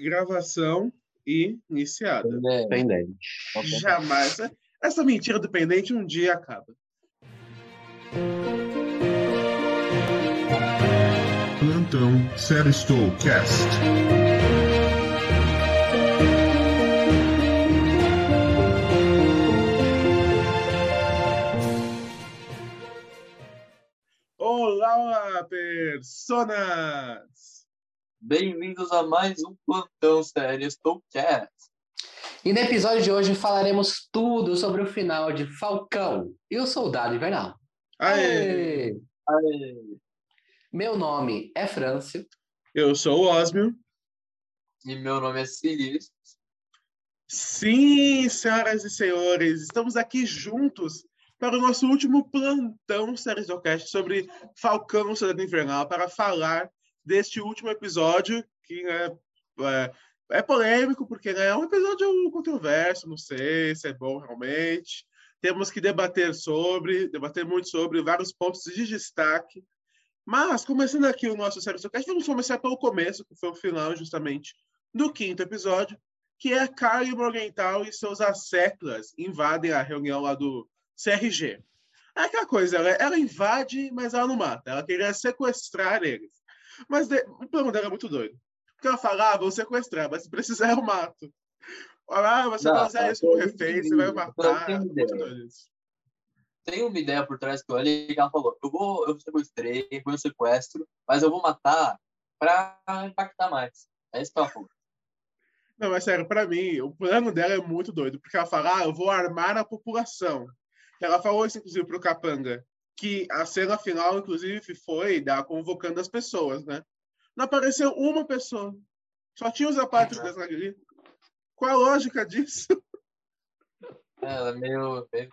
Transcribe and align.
Gravação 0.00 0.90
e 1.26 1.58
iniciada. 1.68 2.26
Pendente. 2.70 3.18
Jamais. 3.80 4.38
Essa 4.82 5.04
mentira 5.04 5.38
do 5.38 5.50
pendente 5.50 5.92
um 5.92 6.06
dia 6.06 6.32
acaba. 6.32 6.74
Plantão 11.58 12.38
Série 12.38 12.72
Cast. 13.22 13.66
Olá, 24.38 25.44
personas! 25.44 27.20
Bem-vindos 28.22 28.92
a 28.92 29.02
mais 29.02 29.42
um 29.42 29.56
Plantão 29.64 30.22
Série 30.22 30.68
Cast. 31.10 31.50
E 32.44 32.52
no 32.52 32.58
episódio 32.58 33.02
de 33.02 33.10
hoje 33.10 33.34
falaremos 33.34 34.10
tudo 34.12 34.54
sobre 34.56 34.82
o 34.82 34.86
final 34.86 35.32
de 35.32 35.46
Falcão 35.58 36.30
e 36.50 36.58
o 36.58 36.66
Soldado 36.66 37.14
Invernal. 37.14 37.58
Aê! 37.98 38.94
Aê. 39.26 39.74
Meu 40.70 40.98
nome 40.98 41.50
é 41.56 41.66
Frâncio. 41.66 42.26
Eu 42.74 42.94
sou 42.94 43.24
o 43.24 43.30
Osmio. 43.30 43.74
E 44.84 44.94
meu 44.96 45.18
nome 45.18 45.40
é 45.40 45.46
Silis. 45.46 46.12
Sim, 47.26 48.28
senhoras 48.28 48.84
e 48.84 48.90
senhores, 48.90 49.62
estamos 49.62 49.96
aqui 49.96 50.26
juntos 50.26 51.06
para 51.38 51.56
o 51.56 51.60
nosso 51.60 51.86
último 51.86 52.28
plantão 52.28 53.14
Cast 53.62 53.88
sobre 53.88 54.28
Falcão 54.60 55.16
Soldado 55.16 55.42
Invernal, 55.42 55.88
para 55.88 56.06
falar 56.06 56.70
deste 57.04 57.40
último 57.40 57.70
episódio, 57.70 58.44
que 58.64 58.86
é, 58.86 59.06
é, 59.60 59.92
é 60.30 60.42
polêmico, 60.42 61.06
porque 61.06 61.32
né, 61.32 61.46
é 61.46 61.56
um 61.56 61.64
episódio 61.64 62.30
controverso, 62.30 63.08
não 63.08 63.16
sei 63.16 63.74
se 63.74 63.88
é 63.88 63.92
bom 63.92 64.18
realmente. 64.18 65.06
Temos 65.40 65.70
que 65.70 65.80
debater 65.80 66.34
sobre, 66.34 67.08
debater 67.08 67.44
muito 67.44 67.68
sobre 67.68 68.02
vários 68.02 68.32
pontos 68.32 68.62
de 68.62 68.86
destaque. 68.86 69.64
Mas, 70.24 70.64
começando 70.64 71.06
aqui 71.06 71.28
o 71.28 71.36
nosso 71.36 71.60
Série 71.60 71.78
Cast, 71.78 72.06
vamos 72.06 72.26
começar 72.26 72.58
pelo 72.58 72.76
começo, 72.76 73.24
que 73.24 73.34
foi 73.34 73.48
o 73.48 73.54
final, 73.54 73.96
justamente, 73.96 74.54
do 74.92 75.12
quinto 75.12 75.42
episódio, 75.42 75.98
que 76.38 76.52
é 76.52 76.68
Kylie 76.68 77.16
Morgenthau 77.16 77.84
e 77.84 77.92
seus 77.92 78.20
asseclas 78.20 79.12
invadem 79.16 79.72
a 79.72 79.82
reunião 79.82 80.20
lá 80.20 80.34
do 80.34 80.68
CRG. 81.02 81.62
É 82.16 82.22
aquela 82.22 82.46
coisa, 82.46 82.76
ela, 82.76 82.90
ela 82.90 83.18
invade, 83.18 83.90
mas 83.92 84.14
ela 84.14 84.26
não 84.26 84.36
mata. 84.36 84.70
Ela 84.70 84.84
queria 84.84 85.12
sequestrar 85.14 86.02
eles. 86.02 86.39
Mas 86.88 87.08
de, 87.08 87.18
o 87.40 87.48
plano 87.48 87.72
dela 87.72 87.86
é 87.86 87.90
muito 87.90 88.08
doido. 88.08 88.38
Porque 88.74 88.88
ela 88.88 88.98
fala, 88.98 89.32
ah, 89.32 89.36
vou 89.36 89.50
sequestrar, 89.50 90.10
mas 90.10 90.22
se 90.22 90.30
precisar 90.30 90.70
eu 90.70 90.82
mato. 90.82 91.32
Ah, 92.08 92.48
você 92.48 92.68
Não, 92.68 92.74
vai 92.74 92.86
usar 92.86 92.98
tá, 93.00 93.12
isso 93.12 93.20
como 93.20 93.34
eu 93.34 93.46
refém, 93.46 93.82
você 93.82 93.94
vai 93.94 94.12
matar. 94.12 94.70
É 94.70 94.78
muito 94.78 94.92
ideia. 94.92 95.06
doido 95.06 95.46
isso. 95.46 95.70
Tem 96.64 96.82
uma 96.82 96.98
ideia 96.98 97.26
por 97.26 97.38
trás 97.38 97.62
que 97.62 97.70
eu 97.70 97.76
olhei 97.76 98.06
que 98.06 98.20
ela 98.20 98.30
falou: 98.30 98.56
eu 98.62 98.70
vou, 98.70 99.06
eu 99.06 99.18
sequestrei, 99.18 99.88
foi 100.02 100.12
um 100.12 100.18
sequestro, 100.18 100.86
mas 101.06 101.22
eu 101.22 101.30
vou 101.30 101.40
matar 101.40 101.98
pra 102.38 102.78
impactar 103.06 103.50
mais. 103.50 103.86
É 104.12 104.20
isso 104.20 104.32
que 104.32 104.38
ela 104.38 104.48
falou. 104.48 104.68
Não, 105.78 105.90
mas 105.90 106.04
sério, 106.04 106.28
pra 106.28 106.46
mim, 106.46 106.80
o 106.80 106.90
plano 106.90 107.32
dela 107.32 107.54
é 107.54 107.58
muito 107.58 107.90
doido, 107.90 108.20
porque 108.20 108.36
ela 108.36 108.46
fala, 108.46 108.78
ah, 108.78 108.84
eu 108.84 108.92
vou 108.92 109.10
armar 109.10 109.56
a 109.56 109.64
população. 109.64 110.46
Ela 111.00 111.22
falou 111.22 111.46
isso, 111.46 111.56
inclusive, 111.56 111.86
pro 111.86 111.98
Capanga, 111.98 112.62
que 113.00 113.26
a 113.30 113.46
cena 113.46 113.78
final, 113.78 114.18
inclusive, 114.18 114.74
foi 114.74 115.22
da 115.22 115.42
convocando 115.42 115.98
as 116.00 116.06
pessoas, 116.08 116.66
né? 116.66 116.84
Não 117.34 117.46
apareceu 117.46 117.92
uma 117.92 118.26
pessoa. 118.26 118.76
Só 119.38 119.50
tinha 119.50 119.70
os 119.70 119.78
apátridas 119.78 120.36
ali. 120.36 120.76
Qual 121.56 121.70
a 121.70 121.76
lógica 121.76 122.26
disso? 122.26 122.66
Ela 124.20 124.50
é 124.50 124.54
meio. 124.54 125.08
meio- 125.10 125.30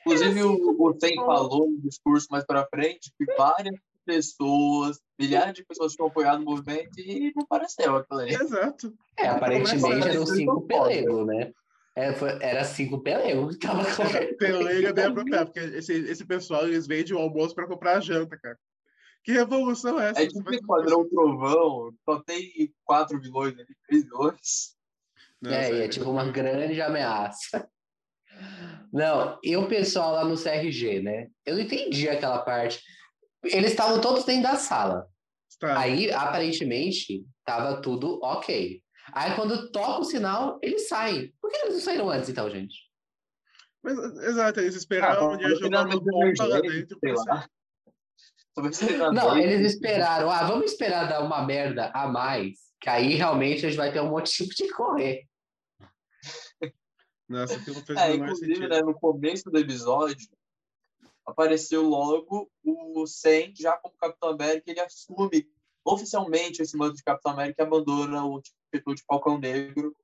Inclusive, 0.00 0.42
o, 0.42 0.82
o 0.82 0.94
Tem 0.94 1.16
falou 1.16 1.70
no 1.70 1.80
discurso 1.80 2.26
mais 2.30 2.44
pra 2.44 2.66
frente 2.66 3.10
que 3.16 3.24
várias 3.34 3.80
pessoas, 4.04 5.00
milhares 5.18 5.54
de 5.54 5.64
pessoas 5.64 5.94
tinham 5.94 6.08
apoiado 6.08 6.42
o 6.42 6.44
movimento 6.44 7.00
e 7.00 7.32
não 7.34 7.46
pareceu 7.46 7.96
aquilo 7.96 8.20
ali. 8.20 8.34
Exato. 8.34 8.94
É, 9.18 9.28
aparentemente 9.28 10.06
eram 10.06 10.22
a- 10.22 10.26
cinco 10.26 10.60
pelegos, 10.66 11.26
né? 11.26 11.50
É, 11.96 12.12
foi- 12.12 12.38
era 12.42 12.64
cinco 12.64 13.00
pelegos 13.02 13.56
que 13.56 13.66
tava 13.66 13.84
com 13.84 14.02
bem 14.38 14.86
apropriado, 14.86 15.50
porque 15.52 15.60
esse, 15.60 15.92
esse 15.92 16.24
pessoal, 16.26 16.66
eles 16.66 16.86
vendem 16.86 17.14
o 17.14 17.18
almoço 17.18 17.54
para 17.54 17.66
comprar 17.68 17.98
a 17.98 18.00
janta, 18.00 18.36
cara. 18.36 18.58
Que 19.22 19.32
revolução 19.32 19.98
é 20.00 20.10
essa? 20.10 20.22
É 20.22 20.26
tipo 20.26 20.52
Esquadrão 20.52 21.08
Trovão, 21.08 21.94
só 22.04 22.20
tem 22.22 22.74
quatro 22.84 23.18
vilões 23.20 23.54
ali, 23.54 23.74
três 23.86 24.04
vilões. 24.04 24.74
Não, 25.40 25.50
É, 25.52 25.60
e 25.60 25.64
sério. 25.66 25.82
é 25.82 25.88
tipo 25.88 26.10
uma 26.10 26.30
grande 26.30 26.80
ameaça. 26.82 27.68
Não, 28.92 29.38
e 29.42 29.56
o 29.56 29.66
pessoal 29.68 30.12
lá 30.12 30.24
no 30.24 30.36
CRG, 30.36 31.00
né? 31.00 31.28
Eu 31.46 31.54
não 31.54 31.62
entendi 31.62 32.08
aquela 32.08 32.38
parte. 32.40 32.82
Eles 33.44 33.70
estavam 33.70 34.00
todos 34.00 34.24
dentro 34.24 34.42
da 34.50 34.56
sala. 34.56 35.06
Tá. 35.58 35.78
Aí, 35.78 36.10
aparentemente, 36.12 37.24
tava 37.44 37.80
tudo 37.80 38.18
ok. 38.22 38.82
Aí, 39.12 39.34
quando 39.34 39.70
toca 39.70 40.00
o 40.00 40.04
sinal, 40.04 40.58
eles 40.62 40.88
saem. 40.88 41.32
Por 41.40 41.50
que 41.50 41.56
eles 41.58 41.74
não 41.74 41.80
saíram 41.80 42.10
antes, 42.10 42.28
então, 42.28 42.48
gente? 42.50 42.74
Mas, 43.82 43.98
exato, 43.98 44.60
eles 44.60 44.74
esperaram 44.74 45.30
Ah, 45.30 45.34
um 45.34 45.36
dia 45.36 45.54
jogar 45.56 45.84
bomba 45.86 46.46
lá 46.46 46.58
emergente, 46.58 46.96
dentro. 47.02 47.24
Não, 49.12 49.36
eles 49.36 49.74
esperaram. 49.74 50.30
Ah, 50.30 50.44
vamos 50.46 50.70
esperar 50.70 51.08
dar 51.08 51.22
uma 51.22 51.44
merda 51.44 51.90
a 51.92 52.08
mais, 52.08 52.58
que 52.80 52.88
aí 52.88 53.14
realmente 53.14 53.66
a 53.66 53.68
gente 53.68 53.76
vai 53.76 53.92
ter 53.92 54.00
um 54.00 54.10
motivo 54.10 54.48
de 54.50 54.72
correr. 54.72 55.26
Nossa, 57.28 57.56
aquilo 57.56 57.80
fez 57.84 57.98
É, 57.98 58.14
inclusive, 58.14 58.68
né, 58.68 58.80
no 58.80 58.94
começo 58.94 59.50
do 59.50 59.58
episódio, 59.58 60.28
apareceu 61.26 61.82
logo 61.82 62.50
o 62.62 63.06
Sam, 63.06 63.52
já 63.54 63.76
como 63.76 63.96
Capitão 63.96 64.30
América, 64.30 64.70
ele 64.70 64.80
assume 64.80 65.48
oficialmente 65.84 66.62
esse 66.62 66.76
manto 66.76 66.96
de 66.96 67.02
Capitão 67.02 67.32
América 67.32 67.62
e 67.62 67.66
abandona 67.66 68.24
o 68.24 68.40
título 68.78 68.94
de 68.96 69.02
Falcão 69.06 69.38
Negro 69.38 69.94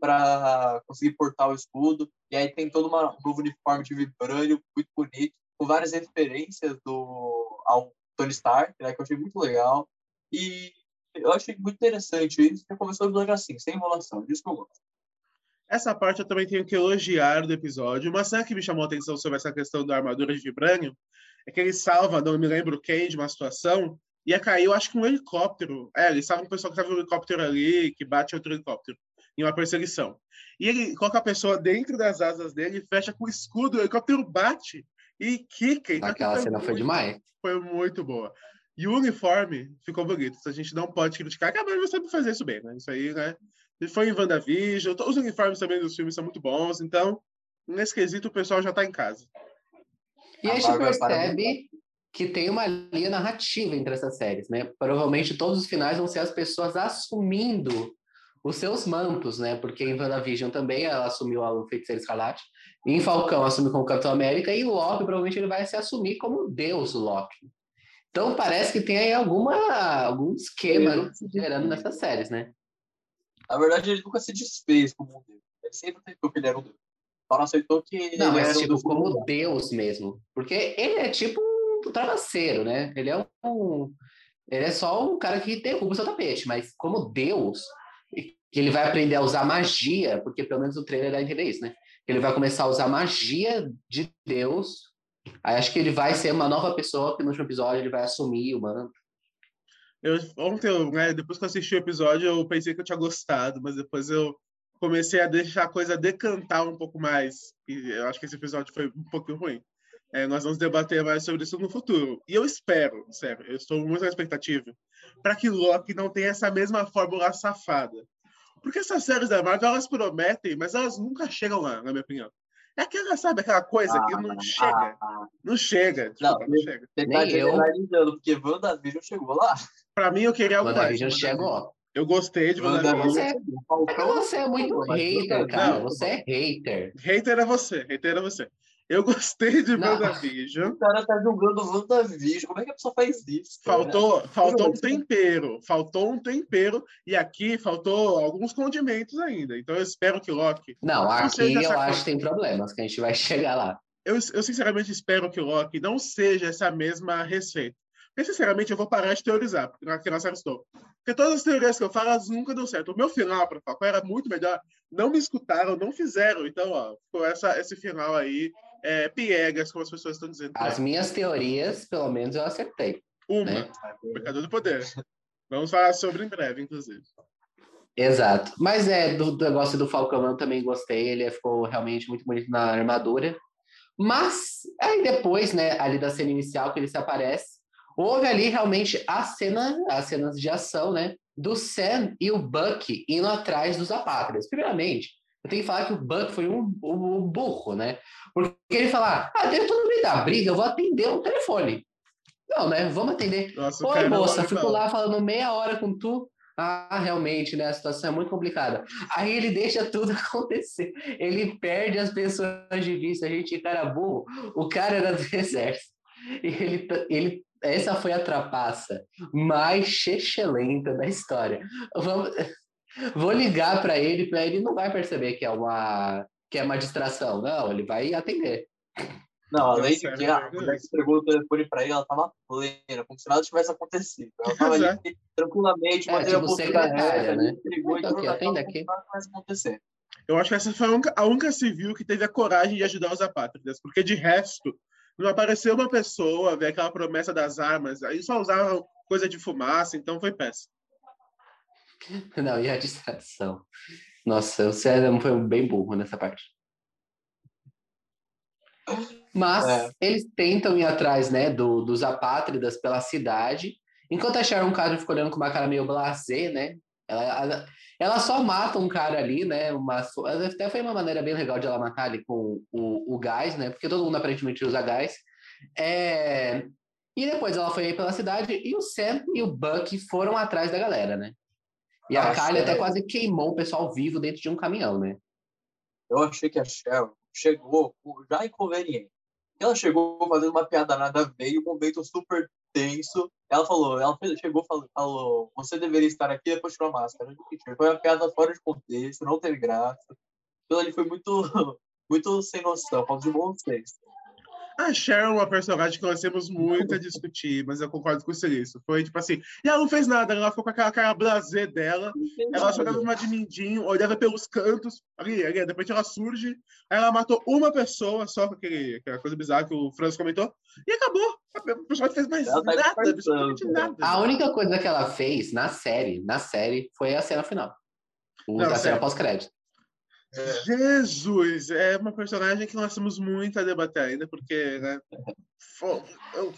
para 0.00 0.82
conseguir 0.86 1.12
portar 1.16 1.50
o 1.50 1.54
escudo. 1.54 2.10
E 2.30 2.36
aí 2.36 2.48
tem 2.48 2.70
todo 2.70 2.88
uma- 2.88 3.12
um 3.12 3.18
novo 3.24 3.40
uniforme 3.40 3.84
de 3.84 3.94
vibrânio, 3.94 4.62
muito 4.76 4.88
bonito, 4.96 5.34
com 5.58 5.66
várias 5.66 5.92
referências 5.92 6.78
do, 6.84 7.62
ao 7.66 7.92
Tony 8.16 8.30
Stark, 8.30 8.74
né, 8.80 8.94
que 8.94 9.00
eu 9.00 9.04
achei 9.04 9.16
muito 9.16 9.38
legal. 9.38 9.88
E 10.32 10.72
eu 11.14 11.32
achei 11.32 11.56
muito 11.56 11.74
interessante 11.74 12.40
isso, 12.40 12.64
já 12.68 12.76
começou 12.76 13.06
o 13.06 13.10
episódio 13.10 13.34
assim, 13.34 13.58
sem 13.58 13.74
enrolação, 13.74 14.24
disso 14.24 14.42
que 14.42 14.48
eu 14.48 14.56
gosto. 14.56 14.80
Essa 15.68 15.94
parte 15.94 16.20
eu 16.20 16.26
também 16.26 16.46
tenho 16.46 16.64
que 16.64 16.74
elogiar 16.74 17.46
do 17.46 17.52
episódio. 17.52 18.10
Uma 18.10 18.24
cena 18.24 18.44
que 18.44 18.54
me 18.54 18.62
chamou 18.62 18.82
a 18.82 18.86
atenção 18.86 19.16
sobre 19.16 19.36
essa 19.36 19.52
questão 19.52 19.84
da 19.84 19.96
armadura 19.96 20.34
de 20.34 20.40
vibrânio 20.40 20.96
é 21.46 21.52
que 21.52 21.60
ele 21.60 21.72
salva, 21.72 22.20
não 22.20 22.38
me 22.38 22.46
lembro 22.46 22.80
quem, 22.80 23.08
de 23.08 23.16
uma 23.16 23.28
situação, 23.28 23.98
ia 24.26 24.38
cair, 24.38 24.64
eu 24.64 24.72
acho 24.72 24.90
que 24.90 24.98
um 24.98 25.06
helicóptero. 25.06 25.90
É, 25.96 26.10
ele 26.10 26.22
salva 26.22 26.44
um 26.44 26.48
pessoal 26.48 26.72
que 26.72 26.78
estava 26.78 26.94
no 26.94 27.00
helicóptero 27.00 27.42
ali, 27.42 27.92
que 27.94 28.04
bate 28.04 28.34
outro 28.34 28.52
helicóptero, 28.52 28.96
em 29.36 29.42
uma 29.42 29.54
perseguição. 29.54 30.16
E 30.58 30.68
ele 30.68 30.94
coloca 30.94 31.18
a 31.18 31.22
pessoa 31.22 31.58
dentro 31.58 31.96
das 31.96 32.20
asas 32.20 32.52
dele 32.52 32.78
e 32.78 32.86
fecha 32.86 33.12
com 33.12 33.24
o 33.24 33.28
escudo, 33.28 33.78
o 33.78 33.80
helicóptero 33.80 34.24
bate 34.24 34.86
e 35.18 35.38
quica. 35.38 35.94
Então, 35.94 36.08
Aquela 36.08 36.34
foi 36.34 36.42
cena 36.42 36.60
foi 36.60 36.74
demais. 36.74 37.20
Foi 37.40 37.58
muito 37.58 38.04
boa. 38.04 38.32
E 38.76 38.86
o 38.86 38.96
uniforme 38.96 39.70
ficou 39.84 40.04
bonito. 40.04 40.38
A 40.46 40.52
gente 40.52 40.74
não 40.74 40.90
pode 40.90 41.18
criticar, 41.18 41.52
que 41.52 41.58
a 41.58 41.64
Marvel 41.64 41.88
sabe 41.88 42.10
fazer 42.10 42.30
isso 42.30 42.44
bem, 42.44 42.62
né? 42.62 42.76
Isso 42.76 42.90
aí, 42.90 43.12
né? 43.12 43.36
Ele 43.80 43.90
foi 43.90 44.08
em 44.08 44.12
WandaVision, 44.12 44.94
os 45.06 45.16
uniformes 45.16 45.58
também 45.58 45.80
dos 45.80 45.94
filmes 45.94 46.14
são 46.14 46.22
muito 46.22 46.40
bons, 46.40 46.82
então, 46.82 47.20
nesse 47.66 47.94
quesito, 47.94 48.28
o 48.28 48.32
pessoal 48.32 48.60
já 48.60 48.72
tá 48.72 48.84
em 48.84 48.92
casa. 48.92 49.26
E 50.42 50.50
A 50.50 50.54
gente 50.54 50.78
percebe 50.78 51.70
que 52.12 52.28
tem 52.28 52.50
uma 52.50 52.66
linha 52.66 53.10
narrativa 53.10 53.74
entre 53.74 53.94
essas 53.94 54.16
séries, 54.16 54.48
né? 54.48 54.70
Provavelmente 54.78 55.36
todos 55.36 55.58
os 55.58 55.66
finais 55.66 55.98
vão 55.98 56.08
ser 56.08 56.18
as 56.18 56.30
pessoas 56.30 56.76
assumindo 56.76 57.94
os 58.42 58.56
seus 58.56 58.86
mantos, 58.86 59.38
né? 59.38 59.56
Porque 59.56 59.84
em 59.84 59.98
WandaVision 59.98 60.50
também 60.50 60.84
ela 60.84 61.06
assumiu 61.06 61.42
o 61.42 61.68
Feiticeiro 61.68 62.00
Escarlate, 62.00 62.42
em 62.86 63.00
Falcão 63.00 63.44
assumiu 63.44 63.70
como 63.70 63.84
Capitão 63.84 64.10
América, 64.10 64.54
e 64.54 64.64
Loki 64.64 65.04
provavelmente 65.04 65.38
ele 65.38 65.46
vai 65.46 65.64
se 65.66 65.76
assumir 65.76 66.16
como 66.16 66.48
Deus 66.48 66.94
Loki. 66.94 67.36
Então 68.10 68.34
parece 68.34 68.72
que 68.72 68.80
tem 68.80 68.98
aí 68.98 69.12
alguma, 69.12 69.54
algum 70.02 70.34
esquema 70.34 71.12
gerando 71.32 71.68
nessas 71.68 71.98
séries, 71.98 72.28
né? 72.28 72.52
Na 73.48 73.58
verdade, 73.58 73.90
ele 73.90 74.02
nunca 74.02 74.20
se 74.20 74.32
desfez 74.32 74.92
como 74.94 75.18
um 75.18 75.22
deus. 75.26 75.42
Ele 75.62 75.72
sempre 75.72 76.02
aceitou 76.04 76.30
que 76.30 76.38
ele 76.38 76.48
era 76.48 76.58
um 76.58 76.62
deus. 76.62 76.76
Só 77.30 77.36
não 77.36 77.44
aceitou 77.44 77.82
que 77.82 78.16
Não, 78.16 78.28
ele 78.28 78.40
mas 78.40 78.48
era 78.48 78.58
tipo, 78.58 78.82
como 78.82 79.24
Deus 79.24 79.70
mesmo. 79.70 80.20
Porque 80.34 80.74
ele 80.76 80.98
é 80.98 81.10
tipo 81.10 81.40
um 81.88 82.64
né? 82.64 82.92
Ele 82.96 83.10
é 83.10 83.26
um. 83.44 83.92
Ele 84.50 84.64
é 84.64 84.70
só 84.70 85.08
um 85.08 85.18
cara 85.18 85.40
que 85.40 85.62
derruba 85.62 85.92
o 85.92 85.94
seu 85.94 86.04
tapete, 86.04 86.46
mas 86.48 86.74
como 86.76 87.08
Deus, 87.10 87.62
que 88.50 88.58
ele 88.58 88.70
vai 88.70 88.86
aprender 88.86 89.14
a 89.14 89.20
usar 89.20 89.44
magia, 89.44 90.20
porque 90.22 90.42
pelo 90.42 90.60
menos 90.60 90.76
o 90.76 90.84
trailer 90.84 91.12
dá 91.12 91.18
a 91.18 91.22
entender 91.22 91.44
isso, 91.44 91.60
né? 91.60 91.72
Ele 92.06 92.18
vai 92.18 92.34
começar 92.34 92.64
a 92.64 92.68
usar 92.68 92.88
magia 92.88 93.70
de 93.88 94.12
Deus. 94.26 94.90
Aí 95.44 95.54
acho 95.54 95.72
que 95.72 95.78
ele 95.78 95.90
vai 95.90 96.14
ser 96.14 96.32
uma 96.32 96.48
nova 96.48 96.74
pessoa 96.74 97.16
que 97.16 97.22
no 97.22 97.28
último 97.28 97.46
episódio 97.46 97.82
ele 97.82 97.90
vai 97.90 98.02
assumir 98.02 98.54
o 98.54 98.60
manto. 98.60 98.92
Eu, 100.02 100.18
ontem, 100.38 100.90
né, 100.90 101.12
depois 101.12 101.38
que 101.38 101.44
eu 101.44 101.46
assisti 101.46 101.74
o 101.74 101.78
episódio, 101.78 102.26
eu 102.26 102.48
pensei 102.48 102.74
que 102.74 102.80
eu 102.80 102.84
tinha 102.84 102.98
gostado, 102.98 103.60
mas 103.62 103.76
depois 103.76 104.08
eu 104.08 104.34
comecei 104.80 105.20
a 105.20 105.26
deixar 105.26 105.64
a 105.64 105.68
coisa 105.68 105.96
decantar 105.96 106.66
um 106.66 106.76
pouco 106.76 106.98
mais. 106.98 107.52
E 107.68 107.90
eu 107.90 108.08
acho 108.08 108.18
que 108.18 108.26
esse 108.26 108.34
episódio 108.34 108.72
foi 108.72 108.86
um 108.88 109.04
pouquinho 109.10 109.38
ruim. 109.38 109.62
É, 110.12 110.26
nós 110.26 110.42
vamos 110.42 110.58
debater 110.58 111.04
mais 111.04 111.24
sobre 111.24 111.44
isso 111.44 111.58
no 111.58 111.70
futuro. 111.70 112.20
E 112.26 112.34
eu 112.34 112.44
espero, 112.44 113.06
sério, 113.10 113.44
eu 113.46 113.56
estou 113.56 113.78
muito 113.86 114.02
na 114.02 114.08
expectativa, 114.08 114.72
para 115.22 115.36
que 115.36 115.48
Loki 115.48 115.94
não 115.94 116.08
tenha 116.08 116.28
essa 116.28 116.50
mesma 116.50 116.84
fórmula 116.84 117.32
safada. 117.32 117.96
Porque 118.62 118.80
essas 118.80 119.04
séries 119.04 119.28
da 119.28 119.42
Marvel, 119.42 119.70
elas 119.70 119.88
prometem, 119.88 120.56
mas 120.56 120.74
elas 120.74 120.98
nunca 120.98 121.30
chegam 121.30 121.60
lá, 121.60 121.82
na 121.82 121.92
minha 121.92 122.02
opinião. 122.02 122.30
É 122.76 122.82
aquela, 122.82 123.16
sabe, 123.16 123.40
aquela 123.40 123.62
coisa 123.62 123.98
ah, 123.98 124.06
que 124.06 124.16
não 124.16 124.40
chega. 124.40 124.96
Ah, 125.00 125.26
não 125.44 125.56
chega. 125.56 126.14
Não, 126.20 126.38
não 126.38 126.58
chega. 126.58 126.88
Você 126.96 127.06
tá 127.06 127.26
generalizando, 127.26 128.12
porque 128.12 128.34
WandaVision 128.34 129.02
chegou 129.02 129.34
lá. 129.34 129.54
Pra 129.94 130.10
mim, 130.10 130.22
eu 130.22 130.32
queria 130.32 130.58
algo 130.58 130.70
WandaVision 130.70 131.10
mais. 131.10 131.18
chegou. 131.18 131.74
Eu 131.94 132.06
gostei 132.06 132.54
de 132.54 132.62
WandaVision. 132.62 133.12
Você, 133.12 133.20
é, 133.20 134.06
você 134.06 134.36
é 134.36 134.48
muito 134.48 134.78
hater, 134.80 135.46
cara. 135.48 135.74
Não, 135.74 135.82
você 135.82 136.04
é 136.06 136.24
hater. 136.26 136.94
Hater 136.96 137.38
é 137.38 137.44
você. 137.44 137.86
Hater 137.88 138.16
é 138.16 138.20
você. 138.20 138.48
Eu 138.90 139.04
gostei 139.04 139.62
de 139.62 139.76
não. 139.76 139.86
WandaVision. 139.86 140.72
O 140.72 140.76
cara 140.76 141.06
tá 141.06 141.22
julgando 141.22 141.62
WandaVision. 141.62 142.48
Como 142.48 142.60
é 142.60 142.64
que 142.64 142.72
a 142.72 142.74
pessoa 142.74 142.92
faz 142.92 143.24
isso? 143.28 143.60
Faltou, 143.62 144.26
faltou 144.26 144.70
um 144.70 144.72
tempero. 144.72 145.60
Faltou 145.62 146.10
um 146.10 146.20
tempero. 146.20 146.84
E 147.06 147.14
aqui 147.14 147.56
faltou 147.56 148.18
alguns 148.18 148.52
condimentos 148.52 149.16
ainda. 149.20 149.56
Então 149.56 149.76
eu 149.76 149.82
espero 149.82 150.20
que 150.20 150.32
o 150.32 150.34
Loki. 150.34 150.76
Não, 150.82 151.08
aqui 151.08 151.54
eu 151.54 151.80
acho 151.80 152.00
que 152.00 152.04
tem 152.04 152.18
problemas, 152.18 152.72
que 152.72 152.80
a 152.80 152.84
gente 152.88 153.00
vai 153.00 153.14
chegar 153.14 153.54
lá. 153.54 153.78
Eu, 154.04 154.16
eu 154.16 154.42
sinceramente 154.42 154.90
espero 154.90 155.30
que 155.30 155.40
o 155.40 155.44
Loki 155.44 155.78
não 155.78 155.96
seja 155.96 156.48
essa 156.48 156.68
mesma 156.68 157.22
receita. 157.22 157.76
Porque, 158.12 158.32
sinceramente, 158.32 158.72
eu 158.72 158.76
vou 158.76 158.88
parar 158.88 159.14
de 159.14 159.22
teorizar, 159.22 159.70
porque 159.70 160.10
na 160.10 160.18
série 160.18 160.34
estou. 160.34 160.66
Porque 160.96 161.14
todas 161.14 161.34
as 161.34 161.42
teorias 161.44 161.78
que 161.78 161.84
eu 161.84 161.92
falo, 161.92 162.08
elas 162.08 162.28
nunca 162.28 162.52
dão 162.52 162.66
certo. 162.66 162.90
O 162.90 162.96
meu 162.96 163.08
final 163.08 163.46
para 163.46 163.60
Falcão 163.60 163.86
era 163.86 164.02
muito 164.02 164.28
melhor. 164.28 164.60
Não 164.90 165.10
me 165.10 165.18
escutaram, 165.18 165.76
não 165.76 165.92
fizeram. 165.92 166.44
Então, 166.44 166.72
ó, 166.72 166.96
ficou 167.04 167.24
essa, 167.24 167.56
esse 167.60 167.76
final 167.76 168.16
aí 168.16 168.50
é, 168.82 169.08
piegas, 169.08 169.72
como 169.72 169.82
as 169.82 169.90
pessoas 169.90 170.16
estão 170.16 170.30
dizendo. 170.30 170.52
As 170.54 170.78
minhas 170.78 171.10
teorias, 171.10 171.86
pelo 171.86 172.10
menos, 172.10 172.36
eu 172.36 172.44
acertei. 172.44 173.02
Uma, 173.28 173.44
né? 173.44 173.70
Mercador 174.02 174.42
do 174.42 174.48
Poder. 174.48 174.84
Vamos 175.48 175.70
falar 175.70 175.92
sobre 175.92 176.24
em 176.24 176.28
breve, 176.28 176.62
inclusive. 176.62 177.02
Exato. 177.96 178.52
Mas 178.58 178.88
é, 178.88 179.14
do, 179.14 179.36
do 179.36 179.44
negócio 179.44 179.78
do 179.78 179.88
Falcão 179.88 180.24
eu 180.24 180.36
também 180.36 180.62
gostei. 180.62 181.08
Ele 181.08 181.30
ficou 181.30 181.64
realmente 181.64 182.08
muito 182.08 182.24
bonito 182.24 182.50
na 182.50 182.62
armadura. 182.62 183.36
Mas, 183.98 184.60
aí 184.80 185.02
depois, 185.02 185.52
né, 185.52 185.78
ali 185.78 185.98
da 185.98 186.08
cena 186.08 186.30
inicial 186.30 186.72
que 186.72 186.80
ele 186.80 186.88
se 186.88 186.96
aparece, 186.96 187.60
houve 187.96 188.26
ali 188.26 188.48
realmente 188.48 189.02
a 189.06 189.24
cena, 189.24 189.78
as 189.90 190.06
cenas 190.06 190.36
de 190.36 190.48
ação, 190.48 190.92
né, 190.92 191.16
do 191.36 191.54
Sam 191.54 192.14
e 192.20 192.30
o 192.30 192.38
Buck 192.38 193.04
indo 193.08 193.26
atrás 193.26 193.76
dos 193.76 193.90
apátridas. 193.90 194.48
Primeiramente, 194.48 195.10
eu 195.44 195.50
tenho 195.50 195.62
que 195.62 195.66
falar 195.66 195.86
que 195.86 195.92
o 195.94 195.98
Buck 195.98 196.32
foi 196.32 196.48
um, 196.48 196.72
um, 196.82 197.16
um 197.16 197.22
burro, 197.22 197.74
né? 197.74 197.98
Porque 198.34 198.56
ele 198.70 198.88
fala, 198.88 199.30
ah, 199.34 199.46
dentro 199.46 199.74
no 199.74 199.88
meio 199.88 200.02
da 200.02 200.16
briga, 200.16 200.50
eu 200.50 200.54
vou 200.54 200.64
atender 200.64 201.08
o 201.08 201.22
telefone. 201.22 201.86
Não, 202.48 202.68
né? 202.68 202.88
Vamos 202.88 203.14
atender. 203.14 203.54
Nossa, 203.54 203.86
Oi, 203.86 204.08
moça, 204.08 204.44
fico 204.44 204.68
lá 204.68 204.90
falando 204.90 205.24
meia 205.24 205.52
hora 205.52 205.76
com 205.76 205.96
tu. 205.96 206.28
Ah, 206.58 207.00
realmente, 207.02 207.56
né? 207.56 207.68
A 207.68 207.72
situação 207.72 208.10
é 208.10 208.12
muito 208.12 208.28
complicada. 208.28 208.84
Aí 209.16 209.34
ele 209.34 209.50
deixa 209.50 209.84
tudo 209.84 210.12
acontecer. 210.12 210.92
Ele 211.18 211.58
perde 211.58 211.98
as 211.98 212.12
pessoas 212.12 212.84
de 212.84 212.96
vista. 212.96 213.26
A 213.26 213.28
gente, 213.30 213.58
cara 213.60 213.86
burro. 213.86 214.26
O 214.54 214.68
cara 214.68 214.96
era 214.96 215.12
do 215.14 215.22
exército. 215.34 215.94
E 216.42 216.48
ele, 216.48 216.88
ele, 217.08 217.44
essa 217.62 217.94
foi 217.94 218.12
a 218.12 218.22
trapaça 218.22 219.02
mais 219.32 219.86
chechelenta 219.86 220.92
da 220.92 221.06
história. 221.06 221.66
Vamos, 221.96 222.30
vou 223.14 223.32
ligar 223.32 223.80
para 223.82 223.98
ele, 223.98 224.26
para 224.26 224.46
ele 224.46 224.60
não 224.60 224.74
vai 224.74 224.92
perceber 224.92 225.34
que 225.34 225.44
é 225.44 225.50
uma 225.50 226.26
que 226.50 226.58
é 226.58 226.64
uma 226.64 226.76
distração. 226.76 227.40
Não, 227.40 227.70
ele 227.70 227.84
vai 227.84 228.12
atender. 228.12 228.66
Não, 229.52 229.72
além 229.72 229.94
de 229.94 230.00
que 230.00 230.06
a 230.24 230.50
mulher 230.52 230.78
que 230.78 230.86
entregou 230.86 231.16
o 231.16 231.24
telefone 231.24 231.68
pra 231.68 231.82
ele, 231.82 231.92
ela 231.92 232.04
tava 232.04 232.32
plena, 232.48 233.04
como 233.04 233.18
se 233.18 233.28
nada 233.28 233.42
tivesse 233.42 233.70
acontecido. 233.70 234.30
Ela 234.40 234.56
tava 234.56 234.74
ali 234.74 235.16
tranquilamente, 235.34 236.08
é, 236.08 236.24
tipo, 236.24 236.48
secretária, 236.48 237.34
né? 237.34 237.50
Entregou 237.50 237.98
então, 237.98 238.16
aqui, 238.16 238.28
atenda 238.28 238.60
aqui. 238.60 238.84
acontecer. 239.34 239.80
Eu 240.28 240.38
acho 240.38 240.50
que 240.50 240.54
essa 240.54 240.72
foi 240.72 240.86
a 240.86 240.90
única, 240.90 241.14
a 241.16 241.24
única 241.24 241.50
civil 241.50 241.94
que 241.94 242.04
teve 242.04 242.24
a 242.24 242.28
coragem 242.28 242.76
de 242.76 242.84
ajudar 242.84 243.12
os 243.12 243.20
apátridas, 243.20 243.80
porque 243.80 244.02
de 244.02 244.14
resto, 244.14 244.72
não 245.18 245.28
apareceu 245.28 245.74
uma 245.74 245.88
pessoa, 245.88 246.56
ver 246.56 246.66
aquela 246.66 246.92
promessa 246.92 247.34
das 247.34 247.58
armas, 247.58 248.02
aí 248.04 248.22
só 248.22 248.40
usavam 248.40 248.84
coisa 249.06 249.28
de 249.28 249.38
fumaça, 249.38 249.96
então 249.96 250.20
foi 250.20 250.32
péssimo. 250.32 250.72
Não, 252.36 252.60
e 252.60 252.68
a 252.68 252.76
distração? 252.76 253.62
Nossa, 254.24 254.68
o 254.68 254.72
César 254.72 255.18
foi 255.20 255.38
bem 255.40 255.66
burro 255.66 255.94
nessa 255.94 256.16
parte. 256.16 256.44
Mas 259.34 259.66
é. 259.66 259.90
eles 260.00 260.24
tentam 260.36 260.76
ir 260.76 260.84
atrás, 260.84 261.30
né, 261.30 261.50
do, 261.50 261.82
dos 261.82 262.02
apátridas 262.02 262.80
pela 262.80 263.00
cidade, 263.00 263.74
enquanto 264.10 264.36
a 264.36 264.42
Sharon 264.42 264.72
Carter 264.72 264.98
fica 264.98 265.12
olhando 265.12 265.30
com 265.30 265.36
uma 265.36 265.52
cara 265.52 265.68
meio 265.68 265.86
blasé, 265.86 266.50
né? 266.50 266.76
Ela, 267.06 267.24
ela, 267.24 267.66
ela, 267.98 268.18
só 268.18 268.42
mata 268.42 268.78
um 268.78 268.88
cara 268.88 269.18
ali, 269.18 269.44
né? 269.44 269.72
Uma, 269.72 270.00
até 270.46 270.68
foi 270.68 270.80
uma 270.80 270.94
maneira 270.94 271.22
bem 271.22 271.34
legal 271.34 271.58
de 271.58 271.66
ela 271.66 271.78
matar 271.78 272.04
ali 272.04 272.24
com 272.24 272.62
o, 272.72 273.14
o 273.14 273.18
gás, 273.18 273.56
né? 273.56 273.70
Porque 273.70 273.88
todo 273.88 274.04
mundo 274.04 274.16
aparentemente 274.16 274.64
usa 274.64 274.82
gás. 274.82 275.16
É, 275.76 276.66
e 277.16 277.26
depois 277.26 277.56
ela 277.56 277.70
foi 277.70 277.86
aí 277.86 277.94
pela 277.94 278.12
cidade 278.12 278.52
e 278.52 278.74
o 278.76 278.80
Sam 278.80 279.24
e 279.34 279.42
o 279.42 279.48
Buck 279.48 279.98
foram 280.08 280.36
atrás 280.36 280.70
da 280.70 280.78
galera, 280.78 281.16
né? 281.16 281.32
E 282.10 282.16
a 282.16 282.34
Kylie 282.34 282.62
até 282.62 282.76
quase 282.76 283.02
queimou 283.02 283.50
o 283.50 283.54
pessoal 283.54 283.92
vivo 283.92 284.18
dentro 284.18 284.42
de 284.42 284.48
um 284.48 284.56
caminhão, 284.56 284.98
né? 284.98 285.16
Eu 286.10 286.18
achei 286.18 286.50
que 286.50 286.58
a 286.58 286.64
Sharon 286.64 287.12
chegou 287.32 287.94
já 288.28 288.44
inconveniente. 288.44 289.10
Ela 289.60 289.76
chegou 289.76 290.18
fazendo 290.28 290.50
uma 290.50 290.66
piada 290.66 290.96
nada 290.96 291.20
a 291.20 291.24
ver, 291.38 291.58
um 291.58 291.62
momento 291.62 292.02
super 292.02 292.50
tenso. 292.72 293.30
Ela 293.48 293.64
falou, 293.64 294.00
ela 294.00 294.18
chegou 294.40 294.64
falou, 294.64 294.88
falou 294.92 295.52
você 295.54 295.78
deveria 295.78 296.08
estar 296.08 296.30
aqui 296.30 296.54
depois 296.54 296.72
tirou 296.72 296.88
a 296.88 296.92
máscara. 296.92 297.32
Foi 297.76 297.88
uma 297.88 298.00
piada 298.00 298.28
fora 298.32 298.52
de 298.52 298.60
contexto, 298.60 299.24
não 299.24 299.38
teve 299.38 299.58
graça. 299.58 300.16
Então 300.64 300.80
ele 300.80 300.92
foi 300.92 301.04
muito, 301.04 301.22
muito 302.10 302.42
sem 302.42 302.62
noção, 302.62 303.06
falta 303.06 303.22
de 303.22 303.32
bom 303.32 303.54
senso. 303.54 304.00
A 304.80 304.94
Sharon 304.94 305.32
é 305.32 305.34
uma 305.34 305.48
personagem 305.48 306.00
que 306.00 306.06
nós 306.06 306.20
temos 306.20 306.48
muito 306.48 306.94
a 306.94 306.98
discutir, 306.98 307.64
mas 307.66 307.82
eu 307.82 307.90
concordo 307.90 308.24
com 308.24 308.32
isso. 308.32 308.80
Foi 308.86 309.04
tipo 309.04 309.18
assim, 309.18 309.40
e 309.62 309.68
ela 309.68 309.78
não 309.78 309.88
fez 309.88 310.06
nada, 310.06 310.32
ela 310.32 310.48
ficou 310.48 310.64
com 310.64 310.70
aquela 310.70 310.90
cara 310.90 311.12
blasé 311.12 311.66
dela, 311.66 312.12
ela 312.52 312.72
jogava 312.72 312.98
uma 312.98 313.14
de 313.14 313.26
mindinho, 313.26 313.84
olhava 313.84 314.16
pelos 314.16 314.46
cantos, 314.46 315.02
ali, 315.18 315.44
ali, 315.44 315.66
depois 315.66 315.88
ela 315.90 316.02
surge, 316.02 316.56
aí 316.88 316.98
ela 316.98 317.12
matou 317.12 317.42
uma 317.46 317.70
pessoa 317.70 318.26
só 318.26 318.48
com 318.48 318.54
aquele, 318.54 318.96
aquela 318.96 319.18
coisa 319.18 319.36
bizarra 319.36 319.64
que 319.64 319.74
o 319.74 319.92
Franz 319.92 320.16
comentou, 320.16 320.50
e 320.88 320.92
acabou. 320.92 321.36
A 321.54 321.60
personagem 321.60 322.14
fez 322.14 322.28
mais 322.28 322.46
ela 322.46 322.62
tá 322.62 322.74
nada, 322.74 323.10
absolutamente 323.10 323.64
nada. 323.66 323.96
A 324.00 324.20
única 324.20 324.50
coisa 324.52 324.78
que 324.78 324.86
ela 324.86 325.10
fez 325.10 325.52
na 325.52 325.68
série, 325.68 326.22
na 326.22 326.38
série, 326.38 326.90
foi 326.96 327.14
a 327.14 327.20
cena 327.20 327.42
final. 327.42 327.74
O, 328.48 328.56
não, 328.56 328.70
a 328.70 328.76
cena 328.76 328.98
pós-crédito. 328.98 329.52
É. 330.32 330.62
Jesus, 330.62 331.70
é 331.70 331.96
uma 331.96 332.12
personagem 332.12 332.66
que 332.66 332.76
nós 332.76 332.94
temos 332.94 333.18
muito 333.18 333.58
a 333.58 333.64
debater 333.64 334.02
ainda, 334.02 334.28
porque, 334.28 334.78
né? 334.78 335.00
Eu, 336.34 336.52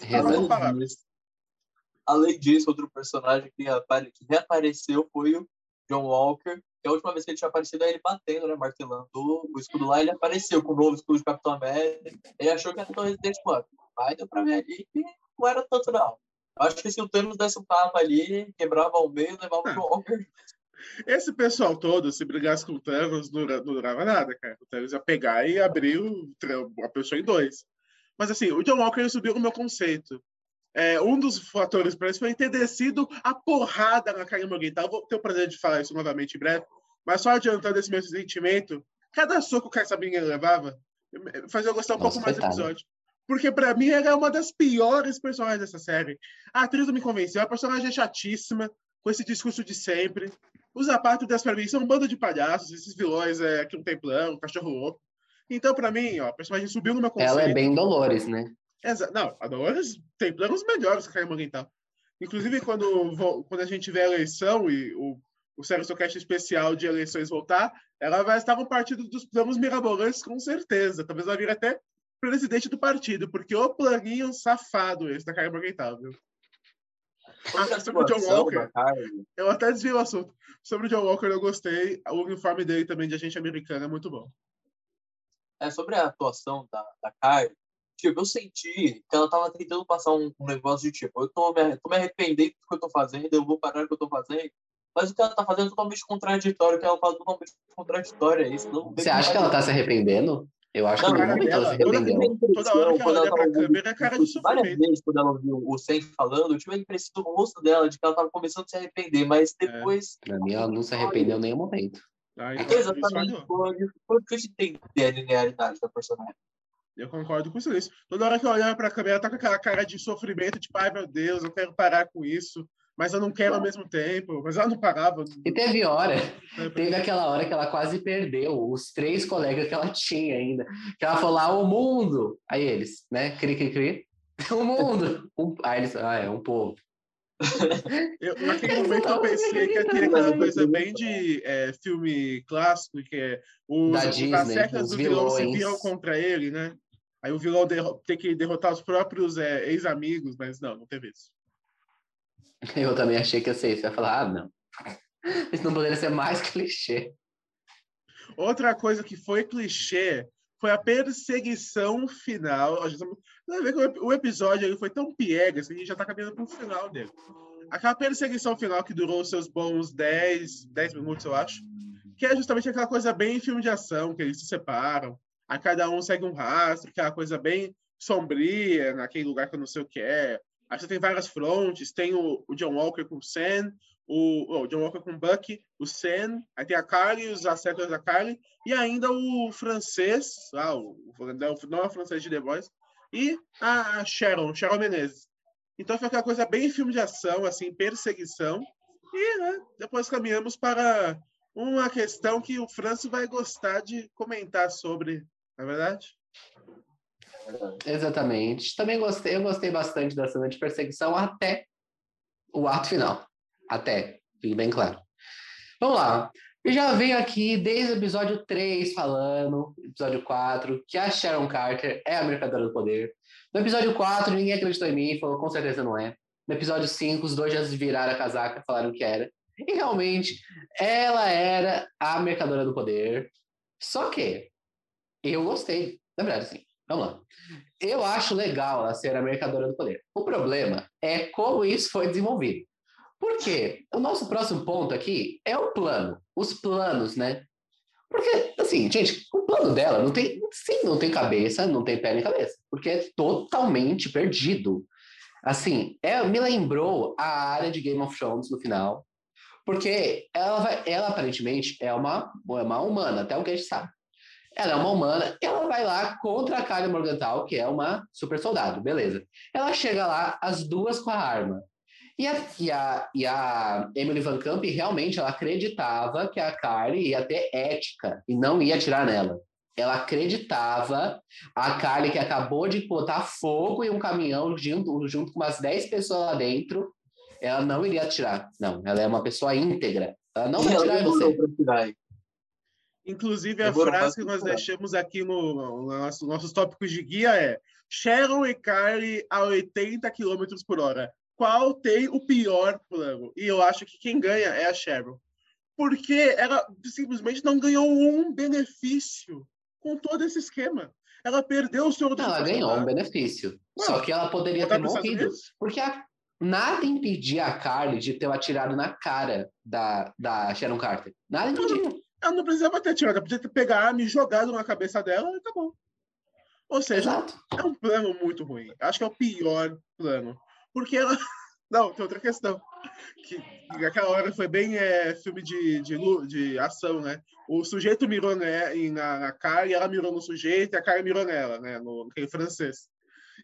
Além 2.07 2.39
disso, 2.39 2.69
outro 2.69 2.91
personagem 2.91 3.51
que, 3.57 3.65
que 3.65 4.27
reapareceu 4.29 5.09
foi 5.13 5.37
o 5.37 5.49
John 5.89 6.05
Walker, 6.05 6.61
que 6.83 6.89
a 6.89 6.93
última 6.93 7.13
vez 7.13 7.25
que 7.25 7.31
ele 7.31 7.39
tinha 7.39 7.49
aparecido, 7.49 7.85
aí 7.85 7.91
ele 7.91 8.01
batendo, 8.03 8.47
né, 8.47 8.57
martelando 8.57 9.09
o 9.15 9.59
escudo 9.59 9.87
lá, 9.87 10.01
ele 10.01 10.11
apareceu 10.11 10.63
com 10.63 10.73
o 10.73 10.77
novo 10.77 10.97
escudo 10.97 11.19
de 11.19 11.25
Capitão 11.25 11.53
América, 11.53 12.19
ele 12.39 12.51
achou 12.51 12.75
que 12.75 12.81
era 12.81 12.93
tão 12.93 13.05
Resident 13.05 13.37
Evil, 13.47 13.65
mas 13.97 14.17
deu 14.17 14.27
pra 14.27 14.43
ver 14.43 14.55
ali 14.55 14.87
que 14.93 15.03
não 15.39 15.49
era 15.49 15.67
tanto 15.71 15.93
não. 15.93 16.19
Acho 16.59 16.77
que 16.77 16.91
se 16.91 17.01
o 17.01 17.09
Thanos 17.09 17.37
desse 17.37 17.59
um 17.59 17.65
tapa 17.65 17.99
ali, 17.99 18.53
quebrava 18.59 18.99
ao 18.99 19.09
meio, 19.09 19.39
levava 19.41 19.63
o 19.63 19.75
John 19.75 19.81
Walker 19.81 20.27
esse 21.07 21.33
pessoal 21.33 21.77
todo, 21.77 22.13
se 22.13 22.25
brigasse 22.25 22.65
com 22.65 22.73
o 22.73 22.81
Thanos, 22.81 23.31
não, 23.31 23.47
não 23.47 23.63
durava 23.63 24.05
nada, 24.05 24.37
cara. 24.39 24.57
O 24.61 24.67
Thanos 24.67 24.93
ia 24.93 25.01
pegar 25.01 25.49
e 25.49 25.61
abrir 25.61 25.99
o, 25.99 26.33
a 26.83 26.89
pessoa 26.89 27.19
em 27.19 27.25
dois. 27.25 27.65
Mas 28.19 28.31
assim, 28.31 28.53
o 28.53 28.63
John 28.63 28.79
Walker 28.79 29.09
subiu 29.09 29.35
o 29.35 29.41
meu 29.41 29.53
conceito. 29.53 30.23
É, 30.75 31.01
um 31.01 31.19
dos 31.19 31.39
fatores 31.51 31.95
para 31.95 32.09
isso 32.09 32.19
foi 32.19 32.35
ter 32.35 32.49
descido 32.49 33.07
a 33.23 33.35
porrada 33.35 34.13
na 34.13 34.25
Karen 34.25 34.47
Morgenthau. 34.47 34.89
Vou 34.89 35.07
ter 35.07 35.17
o 35.17 35.21
prazer 35.21 35.49
de 35.49 35.59
falar 35.59 35.83
isso 35.83 35.95
novamente 35.95 36.37
em 36.37 36.39
breve. 36.39 36.65
Mas 37.05 37.21
só 37.21 37.31
adiantando 37.31 37.79
esse 37.79 37.91
meu 37.91 38.03
sentimento, 38.03 38.85
cada 39.13 39.41
soco 39.41 39.69
que 39.69 39.79
essa 39.79 39.97
menina 39.97 40.25
levava 40.25 40.79
fazia 41.51 41.71
eu 41.71 41.75
gostar 41.75 41.97
um 41.97 41.99
Nossa, 41.99 42.21
pouco 42.21 42.25
mais 42.25 42.37
do 42.37 42.45
episódio. 42.45 42.87
Porque 43.27 43.53
para 43.53 43.75
mim 43.75 43.89
ela 43.89 44.09
é 44.09 44.15
uma 44.15 44.31
das 44.31 44.51
piores 44.51 45.19
personagens 45.19 45.61
dessa 45.61 45.79
série. 45.79 46.19
A 46.53 46.63
atriz 46.63 46.87
não 46.87 46.95
me 46.95 47.01
convenceu, 47.01 47.43
a 47.43 47.47
personagem 47.47 47.89
é 47.89 47.93
chatíssima, 47.93 48.71
com 49.03 49.11
esse 49.11 49.25
discurso 49.25 49.65
de 49.65 49.75
sempre. 49.75 50.33
Os 50.75 50.89
apátridas, 50.89 51.43
para 51.43 51.55
mim, 51.55 51.67
são 51.69 51.83
um 51.83 51.87
bando 51.87 52.09
de 52.09 52.17
palhaços, 52.17 52.71
esses 52.71 52.95
vilões 52.95 53.41
é 53.41 53.61
aqui 53.61 53.77
um 53.77 53.83
templão, 53.83 54.33
um 54.33 54.39
cachorro 54.39 54.71
louco. 54.71 55.01
Então, 55.51 55.75
para 55.75 55.91
mim, 55.91 56.19
ó, 56.21 56.29
a 56.29 56.33
personagem 56.33 56.69
subiu 56.69 56.95
no 56.95 57.01
meu 57.01 57.11
conceito. 57.11 57.33
Ela 57.33 57.51
é 57.51 57.53
bem 57.53 57.75
Dolores, 57.75 58.27
né? 58.27 58.51
Exa 58.83 59.11
não, 59.13 59.37
a 59.39 59.47
Dolores 59.47 60.01
tem 60.19 60.35
planos 60.35 60.65
melhores 60.67 61.07
que 61.07 61.17
a 61.17 61.21
Irmã 61.21 61.35
Oriental. 61.35 61.71
Inclusive, 62.21 62.61
quando, 62.61 63.45
quando 63.45 63.61
a 63.61 63.67
gente 63.67 63.83
tiver 63.83 64.03
a 64.03 64.15
eleição 64.15 64.71
e 64.71 64.95
o, 64.95 65.19
o 65.57 65.65
Socast 65.85 66.17
especial 66.17 66.75
de 66.75 66.87
eleições 66.87 67.29
voltar, 67.29 67.73
ela 68.01 68.23
vai 68.23 68.39
estar 68.39 68.57
no 68.57 68.69
partido 68.69 69.05
dos 69.09 69.25
planos 69.25 69.59
mirabolantes, 69.59 70.23
com 70.23 70.39
certeza. 70.39 71.05
Talvez 71.05 71.27
ela 71.27 71.37
vire 71.37 71.51
até 71.51 71.79
presidente 72.21 72.69
do 72.69 72.79
partido, 72.79 73.29
porque 73.29 73.55
o 73.55 73.75
planinho 73.75 74.33
safado 74.33 75.11
esse 75.11 75.27
da 75.27 75.35
Carmen 75.35 75.53
Morgenthal, 75.53 75.99
viu? 76.01 76.13
Sobre 77.51 78.03
Ah, 78.03 78.05
o 78.05 78.05
John 78.05 78.21
Walker. 78.21 78.71
Eu 79.37 79.51
até 79.51 79.73
desvio 79.73 79.97
o 79.97 79.99
assunto. 79.99 80.35
Sobre 80.63 80.87
o 80.87 80.91
John 80.91 81.05
Walker, 81.05 81.27
eu 81.27 81.41
gostei. 81.41 82.01
O 82.09 82.23
uniforme 82.23 82.65
dele 82.65 82.85
também 82.85 83.09
de 83.09 83.15
agente 83.15 83.37
americano 83.39 83.85
é 83.85 83.89
muito 83.89 84.11
bom. 84.11 84.31
é, 85.61 85.71
sobre 85.71 85.95
a 85.95 86.07
atuação 86.07 86.69
da, 86.73 86.85
da 87.03 87.13
Carly, 87.21 87.55
tipo, 87.97 88.21
eu 88.21 88.25
senti 88.25 89.03
que 89.09 89.17
ela 89.17 89.31
tava 89.31 89.51
tentando 89.53 89.85
passar 89.87 90.13
um, 90.13 90.33
um 90.41 90.47
negócio 90.47 90.91
de 90.91 90.99
tipo, 90.99 91.23
eu 91.23 91.29
tô 91.29 91.53
me, 91.53 91.77
tô 91.77 91.89
me 91.89 91.97
arrependendo 91.97 92.51
do 92.51 92.67
que 92.69 92.75
eu 92.75 92.81
tô 92.81 92.91
fazendo, 92.91 93.29
eu 93.33 93.45
vou 93.45 93.59
parar 93.59 93.85
o 93.85 93.87
que 93.87 93.95
eu 93.95 93.99
tô 93.99 94.09
fazendo, 94.09 94.51
mas 94.95 95.11
o 95.11 95.15
que 95.15 95.23
ela 95.23 95.35
tá 95.35 95.45
fazendo 95.45 95.67
é 95.67 95.71
totalmente 95.71 96.05
contraditório, 96.05 96.79
o 96.79 96.81
que 96.81 96.87
ela 96.87 96.99
fala 96.99 97.15
é 97.15 97.19
totalmente 97.19 97.53
contraditório, 97.77 98.45
é 98.45 98.49
isso. 98.49 98.67
Não, 98.73 98.93
Você 98.93 99.09
acha 99.09 99.31
que 99.31 99.37
ela 99.37 99.51
tá 99.51 99.63
se 99.63 99.71
arrependendo? 99.71 100.49
Eu 100.75 100.87
acho 100.87 101.05
que 101.05 101.13
Não, 101.13 101.23
ela 101.23 101.35
se 101.39 101.45
dela, 101.47 101.79
toda- 101.79 101.99
arrependeu. 101.99 102.39
Toda 102.55 102.75
hora 102.77 102.95
que 102.95 103.03
ela 103.03 103.21
olha 103.21 103.31
pra 103.31 103.53
câmera, 103.53 103.91
é 103.91 103.95
cara 103.95 104.19
de 104.19 104.33
Várias 104.41 104.63
sofrimento. 104.63 104.79
vezes, 104.79 105.03
quando 105.05 105.19
ela 105.19 105.31
ouviu 105.33 105.63
o 105.67 105.79
Sen 105.79 106.01
falando, 106.01 106.55
eu 106.55 106.59
tive 106.59 106.75
a 106.75 106.79
impressão 106.79 107.23
no 107.23 107.35
rosto 107.35 107.61
dela 107.63 107.89
de 107.91 107.99
que 107.99 108.07
ela 108.07 108.15
tava 108.17 108.31
começando 108.31 108.65
a 108.65 108.69
se 108.69 108.77
arrepender, 108.79 109.27
mas 109.27 109.55
É. 109.61 109.67
depois. 109.67 110.17
Pra 110.21 110.39
mim, 110.39 110.55
ela 110.55 110.69
não 110.69 110.83
se 110.83 110.95
arrependeu 110.95 111.37
em 111.37 111.41
nenhum 111.41 111.57
momento. 111.59 112.01
Ah, 112.39 112.55
então, 112.55 112.79
exatamente 112.79 113.35
foi 114.07 114.21
difícil 114.23 114.51
entender 114.59 115.05
a 115.05 115.11
linearidade 115.11 115.79
da 115.79 115.89
personagem. 115.91 116.35
Eu 116.97 117.09
concordo 117.11 117.51
com 117.53 117.59
isso. 117.59 117.91
Toda 118.09 118.25
hora 118.25 118.39
que 118.39 118.47
eu 118.47 118.51
olhava 118.51 118.75
pra 118.75 118.91
câmera, 118.91 119.17
ela 119.17 119.21
tá 119.21 119.29
com 119.29 119.37
aquela 119.37 119.59
cara 119.59 119.85
de 119.85 119.99
sofrimento, 119.99 120.59
tipo, 120.59 120.79
ai 120.79 120.91
meu 120.91 121.07
Deus, 121.07 121.45
eu 121.45 121.51
quero 121.53 121.75
parar 121.75 122.07
com 122.11 122.25
isso, 122.25 122.67
mas 123.03 123.13
eu 123.13 123.21
não 123.21 123.33
quero 123.33 123.57
ao 123.57 123.61
mesmo 123.61 123.89
tempo. 123.89 124.41
Mas 124.45 124.57
ela 124.57 124.69
não 124.69 124.79
parava. 124.79 125.25
E 125.45 125.51
teve 125.51 125.85
hora, 125.85 126.15
né? 126.15 126.71
teve 126.73 126.95
aquela 126.95 127.27
hora 127.27 127.45
que 127.45 127.53
ela 127.53 127.67
quase 127.67 127.99
perdeu 127.99 128.71
os 128.71 128.93
três 128.93 129.25
colegas 129.25 129.67
que 129.67 129.75
ela 129.75 129.89
tinha 129.89 130.37
ainda. 130.37 130.65
Que 130.97 131.05
ela 131.05 131.17
falou, 131.17 131.39
ah, 131.39 131.59
o 131.59 131.67
mundo. 131.67 132.39
Aí 132.49 132.63
eles, 132.63 133.05
né? 133.11 133.37
Cri, 133.39 133.57
cri, 133.57 133.73
cri. 133.73 134.07
O 134.53 134.63
mundo. 134.63 135.29
Um, 135.37 135.53
aí 135.65 135.81
eles, 135.81 135.97
ah, 135.97 136.15
é 136.15 136.31
um 136.31 136.41
povo. 136.41 136.77
Eu, 138.21 138.37
naquele 138.47 138.83
momento 138.83 139.09
eu 139.09 139.21
pensei 139.21 139.67
que 139.67 139.85
ter 139.85 140.05
aquela 140.05 140.37
coisa 140.37 140.65
bem 140.65 140.93
de 140.93 141.43
é, 141.45 141.73
filme 141.83 142.41
clássico, 142.43 143.03
que 143.03 143.17
é 143.17 143.43
os, 143.67 143.93
Da 143.93 144.11
Disney, 144.11 144.35
acertas 144.35 144.83
os 144.83 144.91
do 144.91 144.97
vilão 144.97 145.29
se 145.29 145.45
viram 145.47 145.77
contra 145.79 146.17
ele, 146.17 146.53
né? 146.53 146.77
Aí 147.21 147.33
o 147.33 147.39
vilão 147.39 147.67
tem 148.07 148.17
que 148.17 148.33
derrotar 148.37 148.73
os 148.73 148.81
próprios 148.81 149.39
é, 149.39 149.69
ex-amigos, 149.71 150.37
mas 150.37 150.61
não, 150.61 150.77
não 150.77 150.87
teve 150.87 151.09
isso. 151.09 151.33
Eu 152.77 152.95
também 152.95 153.17
achei 153.17 153.41
que 153.41 153.51
ia 153.51 153.55
ser 153.55 153.73
isso. 153.75 153.87
Eu 153.87 153.91
ia 153.91 153.95
falar, 153.95 154.21
ah, 154.21 154.29
não. 154.29 154.53
Isso 155.53 155.63
não 155.65 155.75
poderia 155.75 155.97
ser 155.97 156.09
mais 156.11 156.41
clichê. 156.51 157.13
Outra 158.37 158.75
coisa 158.75 159.03
que 159.05 159.17
foi 159.17 159.45
clichê 159.45 160.27
foi 160.61 160.71
a 160.71 160.79
perseguição 160.79 162.07
final. 162.09 162.81
Você 162.83 163.63
vê 163.63 163.73
que 163.73 163.79
o 163.79 163.83
ep- 163.85 163.99
o 164.01 164.13
episódio 164.13 164.79
foi 164.79 164.91
tão 164.91 165.15
piegas 165.15 165.67
que 165.67 165.75
a 165.75 165.77
gente 165.77 165.87
já 165.87 165.95
tá 165.95 166.05
caminhando 166.05 166.35
pro 166.35 166.47
final 166.47 166.89
dele. 166.89 167.11
Aquela 167.71 167.95
perseguição 167.95 168.57
final 168.57 168.83
que 168.85 168.95
durou 168.95 169.25
seus 169.25 169.49
bons 169.49 169.93
10, 169.93 170.67
10 170.67 170.95
minutos, 170.95 171.25
eu 171.25 171.35
acho, 171.35 171.63
que 172.17 172.27
é 172.27 172.37
justamente 172.37 172.69
aquela 172.69 172.87
coisa 172.87 173.13
bem 173.13 173.41
filme 173.41 173.63
de 173.63 173.69
ação, 173.69 174.15
que 174.15 174.23
eles 174.23 174.39
se 174.41 174.47
separam, 174.47 175.19
a 175.49 175.59
cada 175.59 175.89
um 175.91 176.01
segue 176.03 176.25
um 176.25 176.33
rastro, 176.35 176.91
aquela 176.91 177.11
coisa 177.11 177.39
bem 177.39 177.75
sombria, 177.99 178.95
naquele 178.95 179.25
lugar 179.25 179.49
que 179.49 179.55
eu 179.57 179.61
não 179.61 179.67
sei 179.67 179.83
o 179.83 179.87
que 179.87 180.01
é. 180.01 180.41
Aí 180.73 180.81
você 180.81 180.89
tem 180.89 180.99
várias 180.99 181.29
frontes, 181.29 181.93
tem 181.93 182.15
o, 182.15 182.43
o 182.49 182.55
John 182.55 182.75
Walker 182.77 183.05
com 183.05 183.19
o 183.19 183.23
Sam, 183.23 183.75
o, 184.09 184.63
o 184.63 184.67
John 184.67 184.81
Walker 184.81 185.01
com 185.01 185.13
o 185.13 185.19
Bucky, 185.19 185.63
o 185.79 185.87
Sam, 185.87 186.43
aí 186.57 186.65
tem 186.65 186.75
a 186.75 186.83
Carly, 186.83 187.29
os 187.29 187.45
acertos 187.45 187.91
da 187.91 187.99
Carly, 187.99 188.41
e 188.65 188.73
ainda 188.73 189.13
o 189.13 189.53
francês, 189.53 190.35
ah, 190.55 190.75
o, 190.75 190.97
não, 191.69 191.85
é 191.85 191.91
francês 191.91 192.23
de 192.23 192.31
The 192.31 192.41
Boys, 192.41 192.71
e 193.13 193.39
a 193.61 194.03
Sharon, 194.07 194.55
Sharon 194.55 194.79
Menezes. 194.79 195.29
Então 195.79 195.99
foi 195.99 196.07
aquela 196.07 196.23
coisa 196.23 196.47
bem 196.47 196.71
filme 196.71 196.91
de 196.91 197.01
ação, 197.01 197.45
assim, 197.45 197.71
perseguição, 197.75 198.65
e 199.13 199.39
né, 199.41 199.61
depois 199.79 200.09
caminhamos 200.09 200.57
para 200.57 201.21
uma 201.55 201.91
questão 201.91 202.41
que 202.41 202.59
o 202.59 202.67
Franço 202.67 203.11
vai 203.11 203.27
gostar 203.27 203.83
de 203.83 204.11
comentar 204.15 204.71
sobre, 204.71 205.19
não 205.59 205.67
é 205.67 205.69
verdade? 205.69 206.17
Exatamente. 207.87 208.77
Também 208.77 208.99
gostei, 208.99 209.37
eu 209.37 209.43
gostei 209.43 209.71
bastante 209.71 210.15
da 210.15 210.29
cena 210.29 210.49
de 210.49 210.59
perseguição 210.59 211.17
até 211.17 211.67
o 212.53 212.67
ato 212.69 212.89
final. 212.89 213.27
Até, 213.69 214.21
fique 214.41 214.55
bem 214.55 214.71
claro. 214.71 215.01
Vamos 215.81 215.97
lá. 215.97 216.31
Eu 216.65 216.73
já 216.73 216.93
venho 216.93 217.19
aqui 217.19 217.57
desde 217.57 217.93
o 217.93 217.97
episódio 217.97 218.47
3 218.47 218.93
falando, 218.93 219.75
episódio 219.85 220.23
4, 220.23 220.85
que 220.87 220.97
a 220.97 221.11
Sharon 221.11 221.49
Carter 221.49 222.01
é 222.07 222.17
a 222.17 222.25
mercadora 222.25 222.65
do 222.65 222.73
poder. 222.73 223.13
No 223.53 223.61
episódio 223.61 223.95
4, 223.95 224.33
ninguém 224.33 224.53
acreditou 224.53 224.87
em 224.87 224.95
mim, 224.95 225.19
falou 225.19 225.39
com 225.39 225.49
certeza 225.49 225.83
não 225.83 225.99
é. 225.99 226.15
No 226.47 226.55
episódio 226.55 226.87
5, 226.87 227.27
os 227.27 227.35
dois 227.35 227.53
já 227.53 227.63
viraram 227.63 228.13
a 228.13 228.17
casaca, 228.17 228.63
falaram 228.65 228.93
que 228.93 229.03
era. 229.03 229.29
E 229.59 229.75
realmente, 229.75 230.41
ela 230.79 231.29
era 231.29 231.89
a 231.99 232.21
mercadora 232.21 232.65
do 232.65 232.75
poder. 232.75 233.31
Só 233.81 234.09
que 234.09 234.49
eu 235.23 235.45
gostei. 235.45 236.01
Na 236.17 236.25
verdade, 236.25 236.49
sim. 236.49 236.65
Vamos 236.89 237.07
lá. 237.07 237.21
Eu 237.81 238.05
acho 238.05 238.35
legal 238.35 238.81
ela 238.83 238.95
ser 238.95 239.17
a 239.17 239.23
mercadora 239.23 239.69
do 239.69 239.77
poder. 239.77 240.03
O 240.15 240.25
problema 240.25 240.87
é 241.01 241.27
como 241.27 241.65
isso 241.65 241.91
foi 241.91 242.09
desenvolvido. 242.09 242.67
Por 243.19 243.39
quê? 243.39 243.85
O 243.95 244.01
nosso 244.01 244.29
próximo 244.29 244.65
ponto 244.65 244.93
aqui 244.93 245.41
é 245.45 245.57
o 245.57 245.73
plano. 245.73 246.21
Os 246.35 246.55
planos, 246.55 247.17
né? 247.17 247.45
Porque, 248.11 248.55
assim, 248.59 248.91
gente, 248.91 249.27
o 249.33 249.43
plano 249.43 249.75
dela 249.75 250.03
não 250.03 250.13
tem, 250.13 250.41
sim, 250.53 250.85
não 250.85 250.99
tem 250.99 251.11
cabeça, 251.11 251.67
não 251.67 251.83
tem 251.83 252.01
pé 252.01 252.15
nem 252.15 252.23
cabeça. 252.23 252.59
Porque 252.71 252.91
é 252.91 253.09
totalmente 253.17 254.11
perdido. 254.11 254.85
Assim, 255.43 255.97
é, 256.03 256.23
me 256.25 256.39
lembrou 256.39 257.15
a 257.19 257.53
área 257.53 257.71
de 257.71 257.81
Game 257.81 258.01
of 258.01 258.17
Thrones 258.19 258.51
no 258.51 258.61
final. 258.61 259.07
Porque 259.65 260.29
ela, 260.35 260.61
vai, 260.61 260.83
ela 260.87 261.09
aparentemente 261.09 261.77
é 261.81 261.95
uma, 261.95 262.33
é 262.51 262.63
uma 262.63 262.81
humana, 262.81 263.23
até 263.23 263.37
o 263.37 263.45
que 263.45 263.51
a 263.51 263.57
gente 263.57 263.67
sabe. 263.67 263.89
Ela 264.57 264.73
é 264.73 264.75
uma 264.77 264.91
humana, 264.91 265.37
ela 265.41 265.67
vai 265.67 265.85
lá 265.85 266.17
contra 266.21 266.59
a 266.59 266.63
Kylie 266.63 266.89
Morgenthau, 266.93 267.47
que 267.47 267.57
é 267.57 267.67
uma 267.67 268.07
super 268.13 268.39
soldado, 268.39 268.81
beleza. 268.81 269.23
Ela 269.55 269.73
chega 269.73 270.07
lá, 270.07 270.39
as 270.43 270.67
duas 270.69 270.99
com 270.99 271.11
a 271.11 271.17
arma. 271.17 271.63
E 272.19 272.27
a, 272.27 272.47
e 272.61 272.71
a, 272.71 273.11
e 273.15 273.27
a 273.27 273.91
Emily 273.97 274.21
Van 274.21 274.39
Camp 274.39 274.63
realmente 274.65 275.19
ela 275.19 275.31
acreditava 275.31 276.29
que 276.29 276.39
a 276.39 276.53
Kylie 276.55 277.09
ia 277.09 277.25
ter 277.25 277.49
ética 277.53 278.23
e 278.29 278.37
não 278.37 278.61
ia 278.61 278.77
atirar 278.77 279.07
nela. 279.07 279.41
Ela 279.75 279.95
acreditava 279.95 281.21
a 281.57 281.71
Kylie 281.81 282.13
que 282.13 282.19
acabou 282.19 282.69
de 282.69 282.87
botar 282.87 283.23
fogo 283.23 283.83
em 283.83 283.89
um 283.91 283.99
caminhão 283.99 284.57
junto, 284.57 285.09
junto 285.09 285.33
com 285.33 285.41
umas 285.41 285.59
10 285.61 285.87
pessoas 285.87 286.21
lá 286.21 286.35
dentro, 286.35 286.93
ela 287.41 287.63
não 287.63 287.85
iria 287.85 288.03
atirar. 288.03 288.51
Não, 288.61 288.83
ela 288.85 289.01
é 289.01 289.07
uma 289.07 289.23
pessoa 289.23 289.55
íntegra. 289.55 290.15
Ela 290.37 290.49
não 290.49 290.61
vai 290.61 290.75
E 290.75 290.77
atirar 290.77 291.01
em 291.01 291.05
você. 291.05 291.33
pra 291.33 291.47
tirar, 291.57 291.89
hein? 291.89 291.97
Inclusive, 293.05 293.63
a 293.63 293.71
Demorou 293.71 293.93
frase 293.93 294.17
que 294.17 294.25
nós 294.25 294.43
deixamos 294.43 294.95
aqui 294.95 295.25
no, 295.25 295.55
no 295.55 295.87
nosso, 295.87 296.27
nossos 296.27 296.53
tópicos 296.53 296.91
de 296.91 297.03
guia 297.03 297.35
é 297.35 297.59
Sharon 297.89 298.47
e 298.47 298.55
Kylie 298.55 299.27
a 299.29 299.43
80 299.43 300.11
km 300.11 300.45
por 300.67 300.79
hora. 300.79 301.13
Qual 301.37 301.75
tem 301.75 302.09
o 302.09 302.25
pior 302.25 302.79
plano? 302.89 303.33
E 303.37 303.45
eu 303.47 303.61
acho 303.61 303.85
que 303.85 303.99
quem 303.99 304.21
ganha 304.21 304.49
é 304.49 304.67
a 304.67 304.75
Sharon. 304.75 305.19
Porque 305.77 306.35
ela 306.37 306.65
simplesmente 306.85 307.45
não 307.45 307.59
ganhou 307.59 307.89
um 307.89 308.33
benefício 308.33 309.47
com 309.81 309.97
todo 309.97 310.23
esse 310.25 310.39
esquema. 310.39 310.93
Ela 311.25 311.43
perdeu 311.43 311.87
o 311.87 311.93
seu 311.93 312.11
Não, 312.11 312.17
ela 312.25 312.43
ganhou 312.43 312.71
um 312.71 312.85
benefício. 312.85 313.59
Só 313.79 314.01
que 314.01 314.13
ela 314.13 314.29
poderia 314.29 314.67
ter 314.67 314.79
morrido. 314.79 315.29
Porque 315.59 315.81
a- 315.81 316.05
nada 316.41 316.85
impedia 316.85 317.47
a 317.47 317.59
Carly 317.59 317.99
de 317.99 318.15
ter 318.15 318.27
atirado 318.31 318.77
na 318.77 318.93
cara 318.93 319.51
da, 319.65 320.13
da 320.19 320.55
Sharon 320.55 320.79
Carter. 320.79 321.13
Nada 321.29 321.51
impedia. 321.51 321.83
Ela 322.23 322.33
não 322.33 322.45
precisava 322.45 322.81
ter 322.81 322.95
tirado, 322.95 323.17
ela 323.17 323.23
podia 323.23 323.39
ter 323.39 323.49
pegado 323.49 323.85
a 323.85 323.89
arma 323.89 324.03
e 324.03 324.09
jogado 324.09 324.53
na 324.53 324.63
cabeça 324.63 325.03
dela 325.03 325.29
e 325.33 325.37
acabou. 325.37 325.77
Ou 326.69 326.81
seja, 326.81 327.11
Exato. 327.11 327.35
É 327.59 327.63
um 327.63 327.75
plano 327.75 328.15
muito 328.23 328.45
ruim. 328.45 328.73
Acho 328.81 328.99
que 328.99 329.05
é 329.05 329.07
o 329.07 329.11
pior 329.11 329.77
plano. 329.99 330.39
Porque 330.73 330.97
ela. 330.97 331.17
Não, 331.71 331.93
tem 331.93 332.03
outra 332.03 332.21
questão. 332.21 332.61
Que, 333.27 333.41
que 333.41 333.85
aquela 333.85 334.11
hora 334.11 334.33
foi 334.33 334.47
bem 334.47 334.77
é, 334.77 335.15
filme 335.15 335.43
de, 335.43 335.81
de, 335.81 336.27
de 336.27 336.59
ação, 336.59 337.01
né? 337.01 337.23
O 337.49 337.65
sujeito 337.65 338.09
mirou 338.09 338.37
né, 338.37 338.75
na, 338.91 339.19
na 339.19 339.33
cara 339.33 339.67
e 339.67 339.75
ela 339.75 339.89
mirou 339.89 340.13
no 340.13 340.21
sujeito 340.21 340.75
e 340.75 340.77
a 340.77 340.83
cara 340.83 341.03
mirou 341.03 341.25
nela, 341.25 341.59
né? 341.59 341.79
No, 341.79 342.05
naquele 342.05 342.29
francês. 342.29 342.89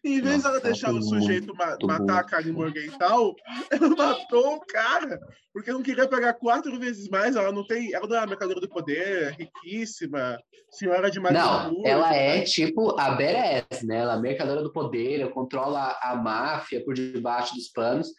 Em 0.03 0.21
vez 0.21 0.37
Nossa, 0.43 0.49
dela 0.49 0.61
deixar 0.61 0.89
o 0.89 0.93
muito 0.93 1.07
sujeito 1.09 1.53
ma- 1.55 1.77
matar 1.83 1.97
burro. 1.97 2.11
a 2.11 2.23
Karen 2.23 2.51
Morgenthau, 2.51 3.35
ela 3.71 3.89
matou 3.89 4.55
o 4.55 4.59
cara. 4.61 5.19
Porque 5.53 5.71
não 5.71 5.81
queria 5.81 6.07
pagar 6.07 6.33
quatro 6.33 6.79
vezes 6.79 7.09
mais. 7.09 7.35
Ela 7.35 7.51
não 7.51 7.65
tem. 7.65 7.93
Ela 7.93 8.07
não 8.07 8.15
é 8.15 8.19
a 8.19 8.27
mercadoria 8.27 8.61
do 8.61 8.69
poder, 8.69 9.31
riquíssima, 9.33 10.39
senhora 10.69 11.09
de 11.09 11.19
Não, 11.19 11.81
ela 11.85 12.15
é 12.15 12.41
tipo 12.41 12.99
a 12.99 13.11
Beres, 13.11 13.83
né? 13.83 13.97
Ela 13.97 14.15
é 14.15 14.19
mercadora 14.19 14.61
do 14.61 14.71
poder, 14.71 15.21
ela 15.21 15.31
controla 15.31 15.97
a 16.01 16.15
máfia 16.15 16.83
por 16.83 16.93
debaixo 16.93 17.55
dos 17.55 17.67
panos. 17.69 18.09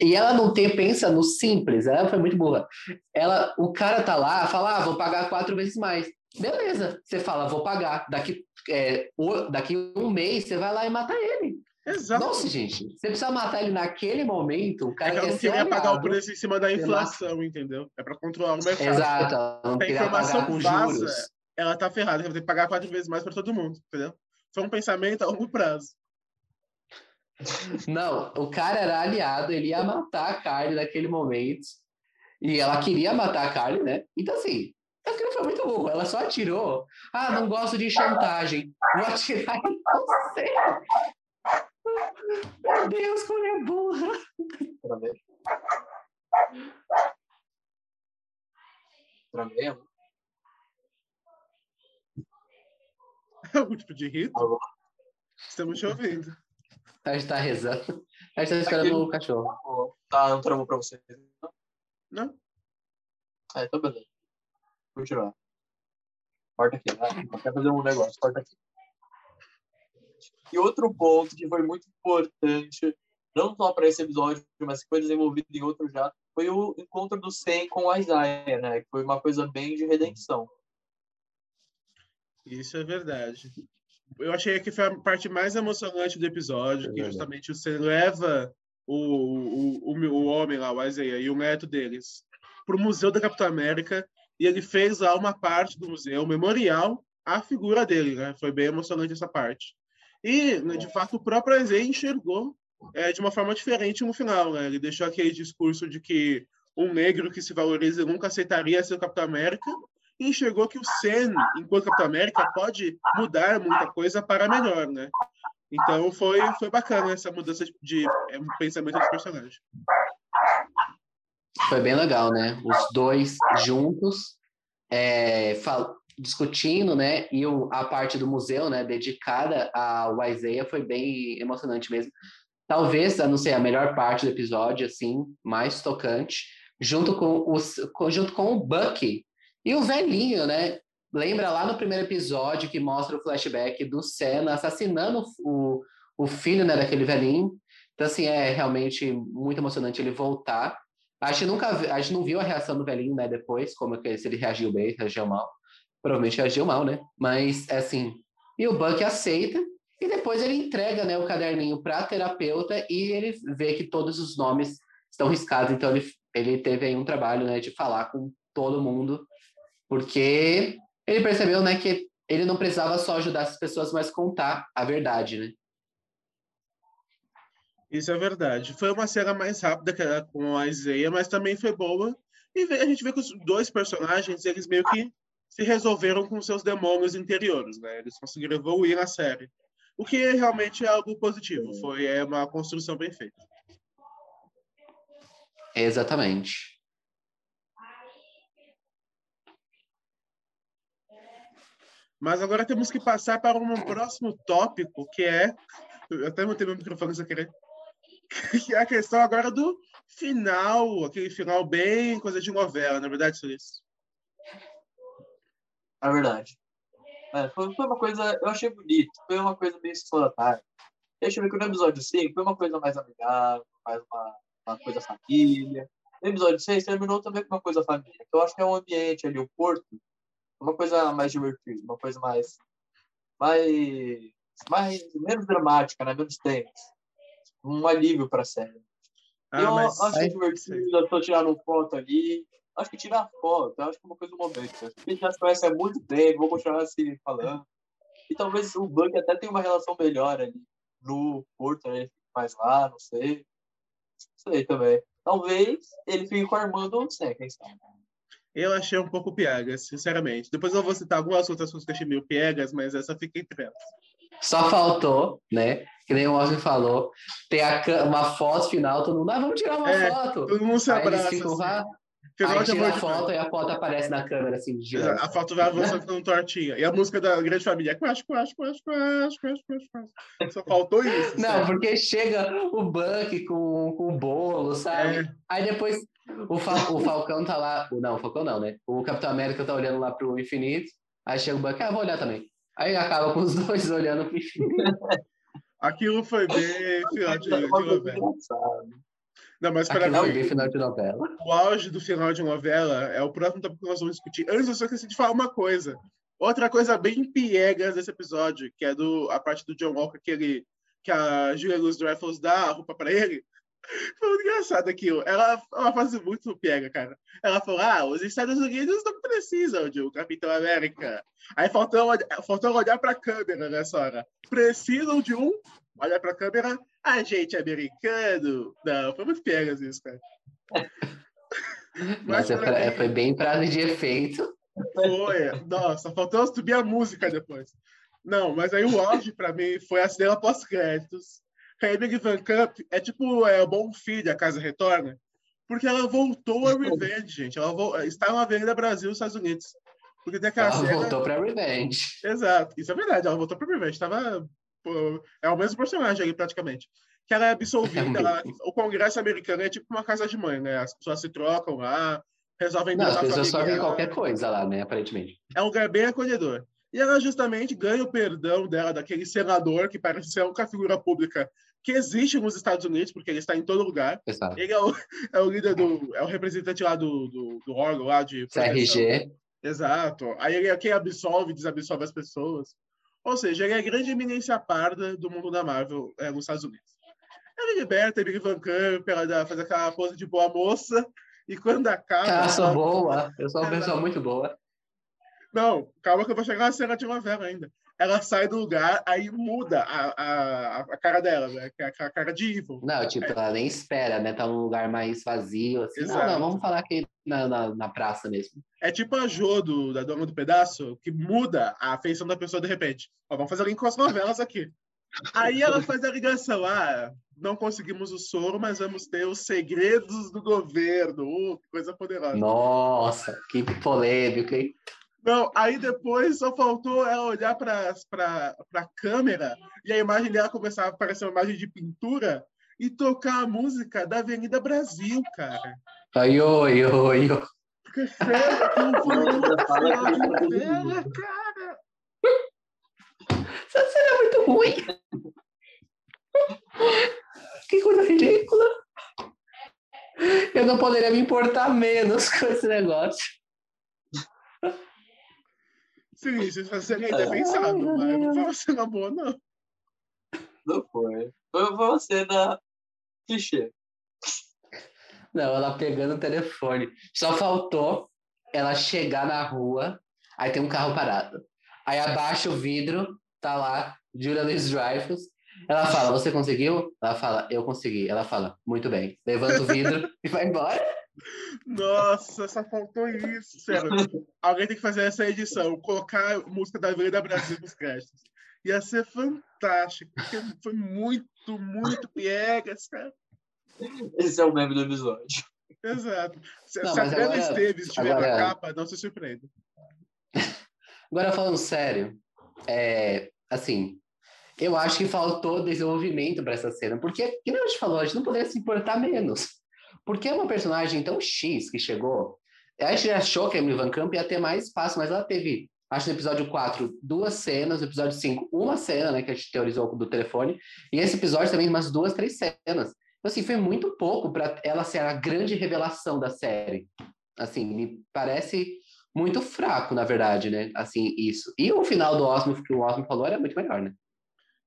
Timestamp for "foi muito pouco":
523.42-524.32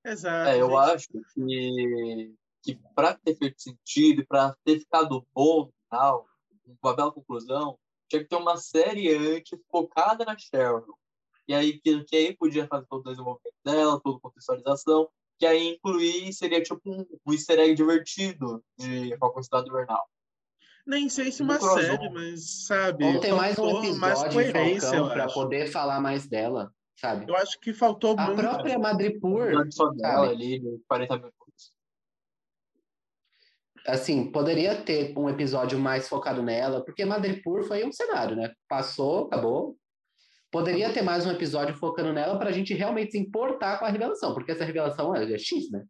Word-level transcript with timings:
Exato. 0.06 0.49
É, 0.51 0.62
eu 0.62 0.77
acho 0.77 1.08
que, 1.34 2.32
que 2.63 2.80
para 2.95 3.13
ter 3.15 3.36
feito 3.36 3.62
sentido, 3.62 4.26
para 4.28 4.56
ter 4.63 4.80
ficado 4.80 5.26
bom 5.34 5.65
no 5.65 5.74
final, 5.89 6.26
uma 6.82 6.95
bela 6.95 7.12
conclusão, 7.12 7.78
tinha 8.10 8.21
que 8.21 8.30
ter 8.30 8.36
uma 8.36 8.58
série 8.58 9.13
antes 9.15 9.60
focada 9.69 10.26
na 10.26 10.38
Cheryl. 10.38 10.97
E 11.47 11.54
aí, 11.54 11.80
que, 11.80 12.04
que 12.04 12.15
aí 12.15 12.36
podia 12.36 12.67
fazer 12.67 12.86
todo 12.88 13.02
o 13.02 13.10
desenvolvimento 13.10 13.56
dela, 13.65 14.00
toda 14.02 14.17
a 14.17 14.21
contextualização, 14.21 15.10
que 15.39 15.45
aí 15.45 15.69
incluir 15.69 16.32
seria 16.34 16.62
tipo 16.62 16.80
um, 16.86 17.06
um 17.26 17.34
easter 17.34 17.60
egg 17.60 17.74
divertido 17.74 18.63
de 18.78 19.17
Falcão 19.17 19.41
Cidade 19.41 19.69
Invernal. 19.69 20.08
Nem 20.86 21.10
sei 21.10 21.32
se 21.32 21.41
uma 21.43 21.60
série, 21.60 22.10
mas, 22.10 22.65
sabe, 22.65 23.04
Vamos 23.06 23.21
ter 23.21 23.34
mais 23.34 23.58
um 23.58 23.95
mais 23.97 24.19
episódio 24.21 24.30
de 24.30 24.52
coerência, 24.52 25.04
para 25.10 25.28
poder 25.28 25.71
falar 25.71 26.00
mais 26.00 26.28
dela, 26.28 26.71
sabe? 27.00 27.26
Eu 27.30 27.36
acho 27.36 27.60
que 27.60 27.74
faltou 27.74 28.15
A 28.17 28.26
muito. 28.28 28.39
própria 28.39 28.80
Madripoor, 28.80 29.56
Um 29.56 29.62
episódio 29.62 29.97
dela 30.00 30.28
sabe? 30.28 30.34
ali, 30.34 30.60
de 30.60 30.80
40 30.88 31.15
minutos. 31.17 31.51
Assim, 33.88 34.32
poderia 34.32 34.76
ter 34.76 35.13
um 35.17 35.30
episódio 35.30 35.80
mais 35.80 36.08
focado 36.08 36.41
nela, 36.41 36.84
porque 36.84 37.06
Madripoor 37.06 37.63
foi 37.63 37.84
um 37.84 37.91
cenário, 37.91 38.36
né? 38.36 38.54
Passou, 38.67 39.26
acabou. 39.26 39.78
Poderia 40.52 40.91
ter 40.91 41.02
mais 41.02 41.26
um 41.26 41.32
episódio 41.32 41.76
focando 41.76 42.12
nela 42.12 42.38
para 42.38 42.50
a 42.50 42.54
gente 42.54 42.74
realmente 42.74 43.13
se 43.13 43.17
importar 43.17 43.80
com 43.80 43.86
a 43.86 43.89
revelação, 43.89 44.34
porque 44.34 44.52
essa 44.52 44.65
revelação 44.65 45.15
é, 45.15 45.32
é 45.32 45.38
X, 45.38 45.72
né? 45.72 45.84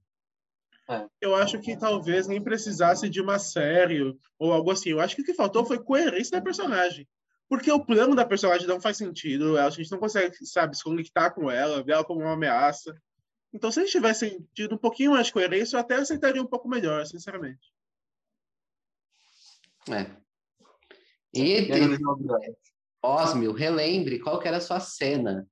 Eu 1.19 1.36
acho 1.36 1.60
que 1.60 1.77
talvez 1.77 2.27
nem 2.27 2.43
precisasse 2.43 3.10
de 3.10 3.21
uma 3.21 3.39
série 3.39 4.15
ou 4.38 4.51
algo 4.51 4.71
assim. 4.71 4.89
Eu 4.89 4.99
acho 4.99 5.15
que 5.15 5.21
o 5.21 5.25
que 5.25 5.34
faltou 5.34 5.65
foi 5.65 5.82
coerência 5.82 6.38
da 6.38 6.43
personagem. 6.43 7.08
Porque 7.47 7.71
o 7.71 7.84
plano 7.84 8.15
da 8.15 8.25
personagem 8.25 8.67
não 8.67 8.80
faz 8.80 8.97
sentido, 8.97 9.58
a 9.58 9.69
gente 9.69 9.91
não 9.91 9.99
consegue, 9.99 10.36
sabe, 10.45 10.75
se 10.75 10.84
conectar 10.84 11.32
com 11.32 11.51
ela, 11.51 11.84
ver 11.84 11.93
ela 11.93 12.04
como 12.04 12.21
uma 12.21 12.34
ameaça. 12.34 12.95
Então, 13.54 13.69
se 13.69 13.80
a 13.80 13.84
gente 13.84 13.91
tivesse 13.91 14.41
tido 14.54 14.75
um 14.75 14.77
pouquinho 14.77 15.12
mais 15.12 15.27
de 15.27 15.34
coerência, 15.34 15.75
eu 15.75 15.82
até 15.82 15.95
aceitaria 15.95 16.41
um 16.41 16.47
pouco 16.47 16.69
melhor, 16.69 17.06
sinceramente. 17.06 17.71
É. 19.89 20.06
E, 21.34 21.70
Osmio, 23.02 23.52
relembre 23.52 24.20
qual 24.20 24.39
que 24.39 24.48
era 24.48 24.58
a 24.58 24.62
sua 24.62 24.80
cena. 24.80 25.48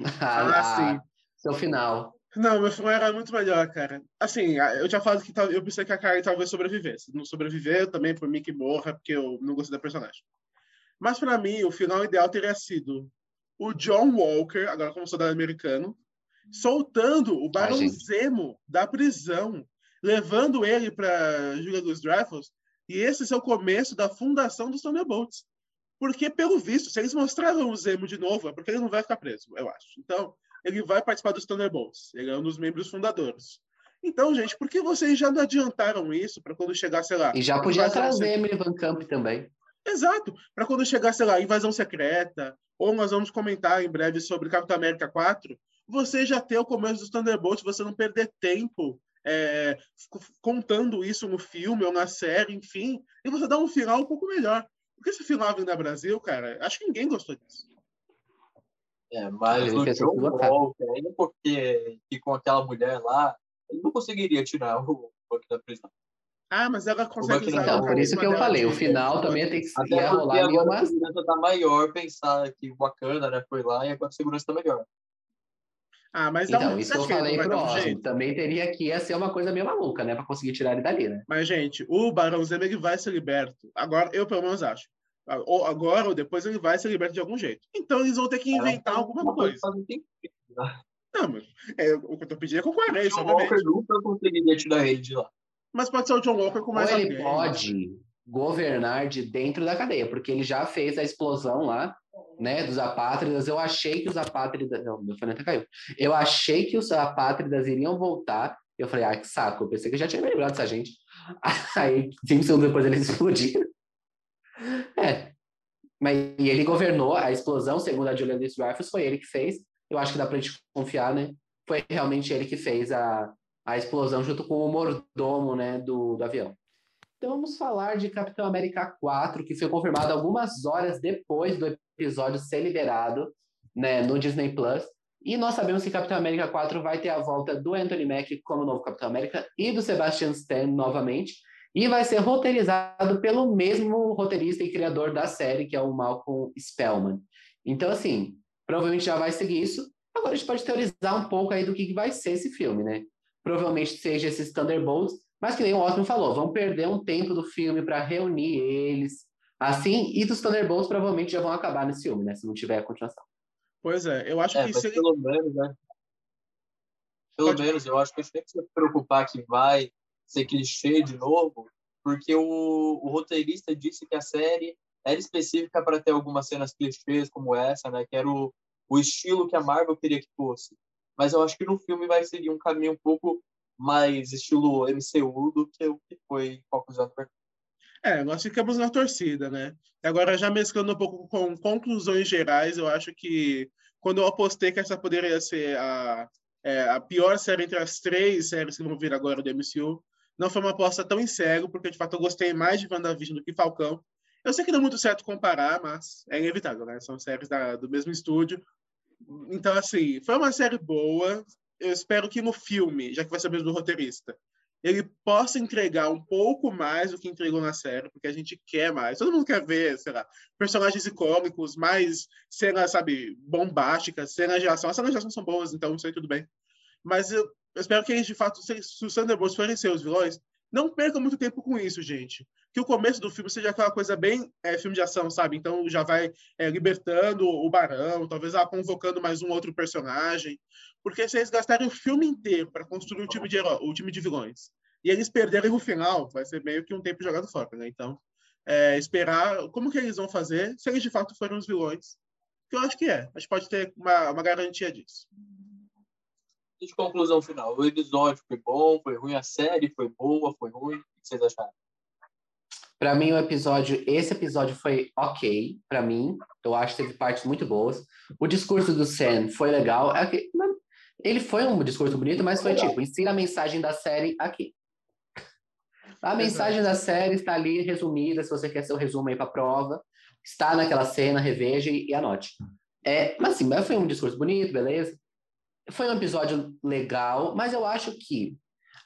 Ah, 0.20 0.76
sim. 0.76 1.00
Seu 1.36 1.54
final. 1.54 2.14
Não, 2.36 2.60
meu 2.60 2.72
final 2.72 2.90
era 2.90 3.12
muito 3.12 3.32
melhor, 3.32 3.70
cara. 3.70 4.02
Assim, 4.18 4.56
eu 4.58 4.88
tinha 4.88 5.00
falado 5.00 5.22
que 5.22 5.32
eu 5.38 5.62
pensei 5.62 5.84
que 5.84 5.92
a 5.92 5.98
Karen 5.98 6.20
talvez 6.20 6.50
sobrevivesse. 6.50 7.14
Não 7.14 7.24
sobreviveu 7.24 7.88
também, 7.88 8.14
por 8.14 8.28
mim 8.28 8.42
que 8.42 8.52
morra, 8.52 8.92
porque 8.92 9.12
eu 9.12 9.38
não 9.40 9.54
gostei 9.54 9.76
da 9.76 9.80
personagem. 9.80 10.22
Mas 10.98 11.18
para 11.18 11.38
mim, 11.38 11.62
o 11.62 11.70
final 11.70 12.04
ideal 12.04 12.28
teria 12.28 12.54
sido 12.54 13.08
o 13.58 13.72
John 13.72 14.16
Walker, 14.16 14.66
agora 14.66 14.92
como 14.92 15.06
soldado 15.06 15.32
americano, 15.32 15.96
soltando 16.52 17.36
o 17.38 17.48
Barão 17.48 17.78
Ai, 17.78 17.88
Zemo 17.88 18.58
da 18.66 18.86
prisão, 18.86 19.64
levando 20.02 20.64
ele 20.64 20.90
para 20.90 21.56
Julia 21.56 21.80
dos 21.80 22.00
Dreyfus, 22.00 22.50
e 22.88 22.98
esse 22.98 23.32
é 23.32 23.36
o 23.36 23.40
começo 23.40 23.94
da 23.94 24.08
fundação 24.08 24.70
dos 24.70 24.82
Thunderbolts. 24.82 25.44
Porque, 25.98 26.28
pelo 26.28 26.58
visto, 26.58 26.90
se 26.90 26.98
eles 26.98 27.14
mostraram 27.14 27.70
o 27.70 27.76
Zemo 27.76 28.06
de 28.06 28.18
novo, 28.18 28.48
é 28.48 28.52
porque 28.52 28.70
ele 28.70 28.80
não 28.80 28.88
vai 28.88 29.02
ficar 29.02 29.16
preso, 29.16 29.46
eu 29.56 29.68
acho. 29.68 29.88
Então, 29.98 30.34
ele 30.64 30.82
vai 30.82 31.02
participar 31.02 31.32
dos 31.32 31.46
Thunderbolts. 31.46 32.12
Ele 32.14 32.30
é 32.30 32.36
um 32.36 32.42
dos 32.42 32.58
membros 32.58 32.88
fundadores. 32.88 33.60
Então, 34.02 34.34
gente, 34.34 34.58
por 34.58 34.68
que 34.68 34.82
vocês 34.82 35.18
já 35.18 35.30
não 35.30 35.42
adiantaram 35.42 36.12
isso 36.12 36.42
para 36.42 36.54
quando 36.54 36.74
chegar, 36.74 37.02
sei 37.02 37.16
lá... 37.16 37.32
E 37.34 37.40
já 37.40 37.60
podia 37.60 37.88
trazer 37.88 38.34
Emily 38.34 38.56
Van 38.56 38.74
Camp 38.74 39.02
também. 39.04 39.50
Exato. 39.86 40.34
Para 40.54 40.66
quando 40.66 40.84
chegar, 40.84 41.12
sei 41.12 41.26
lá, 41.26 41.40
Invasão 41.40 41.72
Secreta, 41.72 42.56
ou 42.78 42.92
nós 42.92 43.10
vamos 43.10 43.30
comentar 43.30 43.82
em 43.82 43.88
breve 43.88 44.20
sobre 44.20 44.50
Capitão 44.50 44.76
América 44.76 45.08
4, 45.08 45.58
você 45.86 46.26
já 46.26 46.40
ter 46.40 46.58
o 46.58 46.64
começo 46.64 47.00
dos 47.00 47.10
Thunderbolts, 47.10 47.62
você 47.62 47.82
não 47.82 47.94
perder 47.94 48.30
tempo 48.40 49.00
é, 49.24 49.78
contando 50.40 51.04
isso 51.04 51.28
no 51.28 51.38
filme 51.38 51.84
ou 51.84 51.92
na 51.92 52.06
série, 52.06 52.54
enfim, 52.54 53.02
e 53.24 53.30
você 53.30 53.48
dá 53.48 53.58
um 53.58 53.68
final 53.68 54.00
um 54.00 54.06
pouco 54.06 54.26
melhor. 54.26 54.66
Porque 54.96 55.10
esse 55.10 55.24
final 55.24 55.54
vindo 55.54 55.66
da 55.66 55.76
Brasil, 55.76 56.20
cara, 56.20 56.58
acho 56.60 56.78
que 56.78 56.86
ninguém 56.86 57.08
gostou 57.08 57.36
disso. 57.36 57.68
É, 59.12 59.30
mas 59.30 59.72
o 59.72 59.84
John 59.84 60.20
Walker, 60.20 60.90
ainda 60.96 61.12
porque 61.16 61.98
que 62.10 62.18
com 62.18 62.34
aquela 62.34 62.64
mulher 62.64 62.98
lá, 63.00 63.36
ele 63.70 63.80
não 63.82 63.92
conseguiria 63.92 64.42
tirar 64.42 64.78
o 64.78 65.12
Buck 65.30 65.46
da 65.48 65.58
prisão. 65.58 65.90
Ah, 66.50 66.68
mas 66.68 66.86
ela 66.86 67.06
consegue 67.06 67.48
usar 67.48 67.62
Então, 67.62 67.80
por 67.80 67.98
isso 67.98 68.16
que 68.16 68.26
eu 68.26 68.36
falei, 68.36 68.64
o 68.64 68.72
final 68.72 69.20
também 69.20 69.48
tem 69.48 69.60
que 69.60 69.68
Até 69.76 70.06
rolar 70.06 70.44
ali 70.44 70.56
uma... 70.56 70.80
a 70.80 70.86
segurança 70.86 71.24
tá 71.24 71.36
maior, 71.36 71.92
pensar 71.92 72.52
que 72.52 72.70
o 72.70 72.76
bacana, 72.76 73.30
né, 73.30 73.44
foi 73.48 73.62
lá 73.62 73.86
e 73.86 73.90
agora 73.90 74.08
a 74.08 74.12
segurança 74.12 74.46
tá 74.46 74.52
melhor. 74.52 74.84
Ah, 76.16 76.30
mas 76.30 76.48
então, 76.48 76.74
um 76.74 76.78
isso 76.78 76.92
que 76.92 76.98
eu 76.98 77.16
falei 77.16 77.36
pro 77.36 77.56
Osmo, 77.56 77.98
também 78.00 78.32
teria 78.36 78.70
que 78.70 78.84
ia 78.84 79.00
ser 79.00 79.16
uma 79.16 79.32
coisa 79.32 79.50
meio 79.50 79.66
maluca, 79.66 80.04
né, 80.04 80.14
para 80.14 80.24
conseguir 80.24 80.52
tirar 80.52 80.72
ele 80.72 80.80
dali, 80.80 81.08
né? 81.08 81.24
Mas, 81.28 81.48
gente, 81.48 81.84
o 81.88 82.12
Barão 82.12 82.44
Zemo 82.44 82.62
ele 82.62 82.76
vai 82.76 82.96
ser 82.96 83.10
liberto. 83.10 83.68
Agora, 83.74 84.10
eu 84.12 84.24
pelo 84.24 84.42
menos 84.42 84.62
acho. 84.62 84.88
Ou 85.44 85.66
agora 85.66 86.06
ou 86.06 86.14
depois 86.14 86.46
ele 86.46 86.58
vai 86.58 86.78
ser 86.78 86.88
liberto 86.88 87.14
de 87.14 87.20
algum 87.20 87.36
jeito. 87.36 87.66
Então 87.74 88.00
eles 88.00 88.16
vão 88.16 88.28
ter 88.28 88.38
que 88.38 88.52
inventar 88.54 88.94
alguma 88.94 89.34
coisa. 89.34 89.58
Não, 91.12 91.28
mas 91.28 91.44
é, 91.78 91.94
o 91.94 92.16
que 92.16 92.24
eu 92.24 92.28
tô 92.28 92.36
pedindo 92.36 92.58
é 92.58 92.62
com 92.62 92.72
coerência, 92.72 93.22
John 93.22 93.32
Walker 93.32 93.56
nunca 93.64 94.00
conseguiria 94.00 94.56
tirar 94.56 94.86
ele 94.86 95.00
de 95.00 95.14
lá. 95.14 95.28
Mas 95.72 95.90
pode 95.90 96.06
ser 96.06 96.14
o 96.14 96.20
John 96.20 96.36
Walker 96.36 96.60
com 96.60 96.72
mais 96.72 96.92
Ou 96.92 96.98
ele 96.98 97.16
alguém, 97.16 97.24
pode 97.24 97.74
né? 97.74 97.96
governar 98.26 99.08
de 99.08 99.22
dentro 99.22 99.64
da 99.64 99.74
cadeia, 99.74 100.08
porque 100.08 100.30
ele 100.30 100.44
já 100.44 100.64
fez 100.66 100.96
a 100.96 101.02
explosão 101.02 101.62
lá, 101.62 101.96
né, 102.38 102.64
dos 102.64 102.78
apátridas. 102.78 103.48
Eu 103.48 103.58
achei 103.58 104.02
que 104.02 104.08
os 104.08 104.16
apátridas... 104.16 104.84
Não, 104.84 105.02
meu 105.02 105.16
até 105.20 105.44
caiu. 105.44 105.66
Eu 105.98 106.14
achei 106.14 106.66
que 106.66 106.76
os 106.76 106.90
apátridas 106.92 107.66
iriam 107.66 107.98
voltar. 107.98 108.56
Eu 108.78 108.88
falei, 108.88 109.04
ah, 109.04 109.16
que 109.16 109.26
saco. 109.26 109.64
Eu 109.64 109.68
pensei 109.68 109.90
que 109.90 109.94
eu 109.94 109.98
já 109.98 110.08
tinha 110.08 110.22
me 110.22 110.28
lembrado 110.28 110.50
dessa 110.50 110.66
gente. 110.66 110.92
Aí, 111.76 112.10
cinco 112.26 112.42
segundos 112.42 112.66
depois, 112.66 112.86
eles 112.86 113.08
explodiram. 113.08 113.66
É. 114.98 115.32
Mas 116.00 116.34
e 116.38 116.50
ele 116.50 116.64
governou 116.64 117.16
a 117.16 117.30
explosão, 117.30 117.78
segundo 117.78 118.08
a 118.08 118.16
Julia 118.16 118.36
Louis 118.36 118.54
Dreyfus, 118.56 118.90
foi 118.90 119.04
ele 119.04 119.18
que 119.18 119.26
fez. 119.26 119.56
Eu 119.90 119.98
acho 119.98 120.12
que 120.12 120.18
dá 120.18 120.26
pra 120.26 120.38
gente 120.38 120.60
confiar, 120.72 121.14
né? 121.14 121.32
Foi 121.66 121.84
realmente 121.88 122.32
ele 122.32 122.44
que 122.44 122.56
fez 122.56 122.92
a, 122.92 123.32
a 123.64 123.78
explosão 123.78 124.22
junto 124.22 124.46
com 124.46 124.56
o 124.56 124.70
mordomo, 124.70 125.56
né, 125.56 125.78
do, 125.78 126.16
do 126.16 126.24
avião. 126.24 126.54
Então 127.24 127.36
vamos 127.36 127.56
falar 127.56 127.96
de 127.96 128.10
Capitão 128.10 128.44
América 128.44 128.84
4, 129.00 129.42
que 129.46 129.54
foi 129.54 129.66
confirmado 129.70 130.12
algumas 130.12 130.66
horas 130.66 131.00
depois 131.00 131.58
do 131.58 131.74
episódio 131.98 132.38
ser 132.38 132.60
liberado, 132.60 133.32
né, 133.74 134.02
no 134.02 134.18
Disney 134.18 134.54
Plus. 134.54 134.84
E 135.24 135.34
nós 135.38 135.54
sabemos 135.54 135.82
que 135.82 135.90
Capitão 135.90 136.18
América 136.18 136.46
4 136.46 136.82
vai 136.82 137.00
ter 137.00 137.08
a 137.08 137.20
volta 137.20 137.58
do 137.58 137.72
Anthony 137.72 138.04
Mackie 138.04 138.42
como 138.42 138.66
novo 138.66 138.82
Capitão 138.82 139.08
América 139.08 139.48
e 139.56 139.72
do 139.72 139.80
Sebastian 139.80 140.32
Stan 140.32 140.66
novamente. 140.66 141.36
E 141.74 141.88
vai 141.88 142.04
ser 142.04 142.18
roteirizado 142.18 143.18
pelo 143.22 143.56
mesmo 143.56 144.12
roteirista 144.12 144.62
e 144.62 144.70
criador 144.70 145.14
da 145.14 145.26
série, 145.26 145.64
que 145.64 145.74
é 145.74 145.80
o 145.80 145.94
Malcolm 145.94 146.52
Spellman. 146.58 147.22
Então, 147.64 147.90
assim, 147.90 148.34
provavelmente 148.66 149.06
já 149.06 149.16
vai 149.16 149.32
seguir 149.32 149.62
isso. 149.62 149.90
Agora 150.14 150.34
a 150.34 150.36
gente 150.36 150.46
pode 150.46 150.62
teorizar 150.62 151.24
um 151.24 151.30
pouco 151.30 151.54
aí 151.54 151.64
do 151.64 151.72
que 151.72 151.94
vai 151.94 152.12
ser 152.12 152.32
esse 152.32 152.50
filme, 152.50 152.84
né? 152.84 153.02
Provavelmente 153.42 153.96
seja 153.96 154.28
esses 154.28 154.52
Thunderbolts, 154.52 155.23
mas 155.44 155.56
que 155.56 155.62
nem 155.62 155.74
o 155.74 155.78
Osmo 155.78 156.06
falou, 156.06 156.34
vão 156.34 156.54
perder 156.54 156.88
um 156.88 157.04
tempo 157.04 157.34
do 157.34 157.44
filme 157.44 157.82
para 157.82 158.02
reunir 158.02 158.60
eles. 158.60 159.26
Assim, 159.60 160.10
e 160.14 160.24
dos 160.24 160.40
Thunderbolts 160.40 160.88
provavelmente 160.88 161.32
já 161.32 161.42
vão 161.42 161.52
acabar 161.52 161.84
nesse 161.84 162.04
filme, 162.04 162.24
né? 162.24 162.34
Se 162.34 162.46
não 162.46 162.54
tiver 162.54 162.78
a 162.78 162.82
continuação. 162.82 163.22
Pois 163.82 164.06
é, 164.06 164.32
eu 164.32 164.40
acho 164.40 164.56
é, 164.56 164.64
que 164.64 164.72
se 164.72 164.90
pelo 164.90 165.14
menos, 165.18 165.54
né? 165.54 165.74
Pelo 167.36 167.48
pode... 167.50 167.62
menos, 167.62 167.84
eu 167.84 167.98
acho 167.98 168.14
que 168.14 168.22
a 168.22 168.24
gente 168.24 168.32
tem 168.32 168.42
que 168.42 168.52
se 168.52 168.62
preocupar 168.74 169.30
que 169.30 169.42
vai 169.42 169.92
ser 170.26 170.46
clichê 170.46 171.02
de 171.02 171.18
novo, 171.18 171.68
porque 172.02 172.34
o, 172.34 172.40
o 173.02 173.10
roteirista 173.10 173.76
disse 173.76 174.06
que 174.06 174.16
a 174.16 174.22
série 174.22 174.74
era 175.04 175.20
específica 175.20 175.84
para 175.84 176.00
ter 176.00 176.12
algumas 176.12 176.48
cenas 176.48 176.72
clichês 176.72 177.28
como 177.28 177.54
essa, 177.54 177.90
né? 177.90 178.06
Que 178.08 178.16
era 178.16 178.26
o, 178.26 178.50
o 178.88 178.98
estilo 178.98 179.46
que 179.46 179.56
a 179.56 179.60
Marvel 179.60 179.94
queria 179.94 180.20
que 180.20 180.28
fosse. 180.34 180.74
Mas 181.18 181.34
eu 181.34 181.42
acho 181.42 181.58
que 181.58 181.66
no 181.66 181.78
filme 181.78 182.06
vai 182.06 182.24
seguir 182.24 182.48
um 182.48 182.58
caminho 182.58 182.92
um 182.92 182.98
pouco 183.04 183.44
mais 183.78 184.32
estilo 184.32 184.86
MCU 184.88 185.52
do 185.54 185.66
que 185.66 185.86
o 185.86 186.00
que 186.08 186.18
foi 186.28 186.62
conclusão 186.70 187.10
É, 188.02 188.22
nós 188.24 188.42
ficamos 188.42 188.78
na 188.78 188.88
torcida, 188.88 189.50
né? 189.50 189.74
Agora, 190.02 190.36
já 190.36 190.50
mesclando 190.50 190.92
um 190.92 190.96
pouco 190.96 191.28
com 191.28 191.56
conclusões 191.56 192.28
gerais, 192.28 192.78
eu 192.78 192.86
acho 192.86 193.12
que 193.14 193.70
quando 194.00 194.18
eu 194.20 194.26
apostei 194.26 194.70
que 194.70 194.80
essa 194.80 194.98
poderia 194.98 195.40
ser 195.40 195.78
a, 195.78 196.28
é, 196.62 196.88
a 196.90 197.00
pior 197.00 197.38
série 197.38 197.64
entre 197.64 197.78
as 197.78 198.00
três 198.00 198.50
séries 198.50 198.76
que 198.76 198.82
vão 198.82 198.98
vir 198.98 199.14
agora 199.14 199.42
do 199.42 199.50
MCU, 199.50 200.04
não 200.38 200.50
foi 200.50 200.60
uma 200.60 200.72
aposta 200.72 201.04
tão 201.04 201.20
em 201.20 201.26
sério, 201.26 201.68
porque 201.68 201.90
de 201.90 201.96
fato 201.96 202.14
eu 202.14 202.20
gostei 202.20 202.52
mais 202.52 202.80
de 202.80 202.88
WandaVision 202.90 203.38
do 203.38 203.44
que 203.44 203.52
Falcão. 203.52 204.02
Eu 204.44 204.52
sei 204.52 204.64
que 204.64 204.72
não 204.72 204.78
é 204.78 204.82
muito 204.82 204.98
certo 204.98 205.24
comparar, 205.24 205.80
mas 205.82 206.24
é 206.28 206.38
inevitável, 206.38 206.84
né? 206.84 207.00
São 207.00 207.18
séries 207.18 207.48
da, 207.48 207.76
do 207.76 207.88
mesmo 207.88 208.12
estúdio. 208.12 208.62
Então, 209.48 209.72
assim, 209.74 210.20
foi 210.22 210.36
uma 210.36 210.52
série 210.52 210.76
boa. 210.76 211.44
Eu 211.80 211.92
espero 211.92 212.28
que 212.28 212.42
no 212.42 212.52
filme, 212.52 213.12
já 213.12 213.24
que 213.24 213.30
vai 213.30 213.40
ser 213.40 213.50
mesmo 213.50 213.66
do 213.66 213.72
roteirista, 213.72 214.36
ele 214.84 215.02
possa 215.24 215.58
entregar 215.58 216.10
um 216.10 216.20
pouco 216.22 216.70
mais 216.70 217.10
do 217.10 217.18
que 217.18 217.26
entregou 217.26 217.58
na 217.58 217.72
série, 217.72 218.10
porque 218.10 218.26
a 218.26 218.32
gente 218.32 218.60
quer 218.66 218.92
mais. 218.92 219.18
Todo 219.18 219.32
mundo 219.32 219.46
quer 219.46 219.64
ver, 219.64 219.98
sei 219.98 220.12
lá, 220.12 220.26
personagens 220.58 221.06
icônicos, 221.06 221.74
mais 221.74 222.28
cenas, 222.50 222.90
sabe, 222.90 223.34
bombásticas, 223.40 224.34
cenas 224.34 224.60
de 224.60 224.68
ação. 224.68 224.90
As 224.90 224.96
cenas 224.96 225.10
de 225.10 225.16
ação 225.16 225.30
são 225.30 225.42
boas, 225.42 225.72
então 225.72 225.94
isso 225.96 226.06
aí 226.06 226.12
tudo 226.12 226.28
bem. 226.28 226.46
Mas 227.02 227.32
eu, 227.32 227.42
eu 227.74 227.80
espero 227.80 228.04
que 228.04 228.12
eles, 228.12 228.26
de 228.26 228.34
fato, 228.34 228.60
se, 228.60 228.82
se 228.82 229.06
os 229.06 229.14
Thunderbolts 229.14 229.56
forem 229.56 229.74
seus 229.74 230.02
vilões, 230.02 230.38
não 230.74 230.92
percam 230.92 231.20
muito 231.20 231.38
tempo 231.38 231.62
com 231.62 231.78
isso, 231.78 232.02
gente. 232.02 232.44
Que 232.72 232.80
o 232.80 232.84
começo 232.84 233.20
do 233.20 233.30
filme 233.30 233.48
seja 233.48 233.70
aquela 233.70 233.92
coisa 233.92 234.16
bem 234.16 234.52
é, 234.60 234.76
filme 234.76 234.92
de 234.92 235.00
ação, 235.00 235.30
sabe? 235.30 235.56
Então 235.56 235.88
já 235.88 236.02
vai 236.02 236.32
é, 236.58 236.68
libertando 236.68 237.46
o 237.46 237.70
Barão, 237.70 238.26
talvez 238.26 238.56
ah, 238.56 238.66
convocando 238.66 239.22
mais 239.22 239.40
um 239.40 239.50
outro 239.50 239.72
personagem. 239.72 240.58
Porque 241.00 241.28
se 241.28 241.36
eles 241.38 241.48
gastarem 241.48 241.86
o 241.86 241.90
filme 241.90 242.26
inteiro 242.26 242.72
para 242.72 242.84
construir 242.84 243.22
um 243.22 243.26
time 243.28 243.48
de 243.48 243.60
um 243.62 243.94
time 243.94 244.10
de 244.10 244.20
vilões, 244.20 244.72
e 245.04 245.10
eles 245.10 245.30
perderem 245.30 245.70
no 245.70 245.78
final, 245.78 246.28
vai 246.28 246.44
ser 246.44 246.64
meio 246.64 246.84
que 246.84 246.92
um 246.92 247.00
tempo 247.00 247.22
jogado 247.22 247.46
fora, 247.46 247.68
né? 247.74 247.86
Então, 247.86 248.18
é, 248.66 248.98
esperar 248.98 249.68
como 249.68 249.92
que 249.92 249.98
eles 249.98 250.16
vão 250.16 250.28
fazer, 250.28 250.74
se 250.76 250.90
eles 250.90 251.04
de 251.04 251.10
fato 251.10 251.36
forem 251.36 251.56
os 251.56 251.68
vilões. 251.68 252.16
Que 252.68 252.74
eu 252.74 252.80
acho 252.80 252.98
que 252.98 253.08
é. 253.08 253.30
A 253.32 253.38
gente 253.38 253.48
pode 253.48 253.68
ter 253.68 253.92
uma, 253.96 254.30
uma 254.30 254.42
garantia 254.42 254.90
disso. 254.90 255.28
E 256.80 256.86
de 256.86 256.94
conclusão 256.94 257.40
final, 257.40 257.76
o 257.76 257.84
episódio 257.84 258.42
foi 258.48 258.56
bom, 258.56 259.00
foi 259.02 259.16
ruim, 259.16 259.34
a 259.34 259.42
série 259.42 259.92
foi 259.94 260.08
boa, 260.08 260.54
foi 260.58 260.70
ruim. 260.70 260.96
O 260.96 261.00
que 261.00 261.06
vocês 261.22 261.40
acharam? 261.40 261.70
Para 262.98 263.14
mim, 263.14 263.32
o 263.32 263.38
episódio, 263.38 264.02
esse 264.06 264.32
episódio 264.32 264.74
foi 264.74 265.10
ok, 265.16 265.78
para 265.88 266.00
mim. 266.00 266.38
Eu 266.64 266.74
acho 266.74 266.96
que 266.96 267.02
teve 267.02 267.14
partes 267.18 267.44
muito 267.44 267.66
boas. 267.66 268.04
O 268.40 268.46
discurso 268.46 268.94
do 268.94 269.04
Sam 269.04 269.48
foi 269.48 269.70
legal. 269.70 270.14
É 270.16 270.26
que, 270.26 270.50
ele 271.22 271.40
foi 271.40 271.66
um 271.66 271.82
discurso 271.82 272.16
bonito, 272.16 272.42
mas 272.42 272.62
foi 272.62 272.74
tipo, 272.74 273.00
ensina 273.00 273.30
a 273.30 273.34
mensagem 273.34 273.80
da 273.80 273.92
série 273.92 274.34
aqui. 274.38 274.74
A 276.20 276.34
mensagem 276.34 276.82
da 276.82 276.94
série 276.94 277.34
está 277.34 277.54
ali 277.54 277.82
resumida, 277.82 278.42
se 278.42 278.50
você 278.50 278.68
quer 278.68 278.82
seu 278.82 278.96
resumo 278.96 279.28
aí 279.28 279.36
para 279.36 279.46
prova. 279.46 280.02
Está 280.42 280.74
naquela 280.74 281.04
cena, 281.04 281.40
reveja 281.40 281.90
e, 281.90 282.06
e 282.08 282.14
anote. 282.14 282.52
É, 283.04 283.36
mas 283.38 283.54
assim, 283.54 283.68
foi 283.82 283.96
um 283.96 284.06
discurso 284.06 284.38
bonito, 284.38 284.72
beleza? 284.72 285.18
Foi 285.90 286.08
um 286.08 286.16
episódio 286.16 286.74
legal, 286.82 287.54
mas 287.54 287.72
eu 287.72 287.84
acho 287.84 288.12
que 288.18 288.56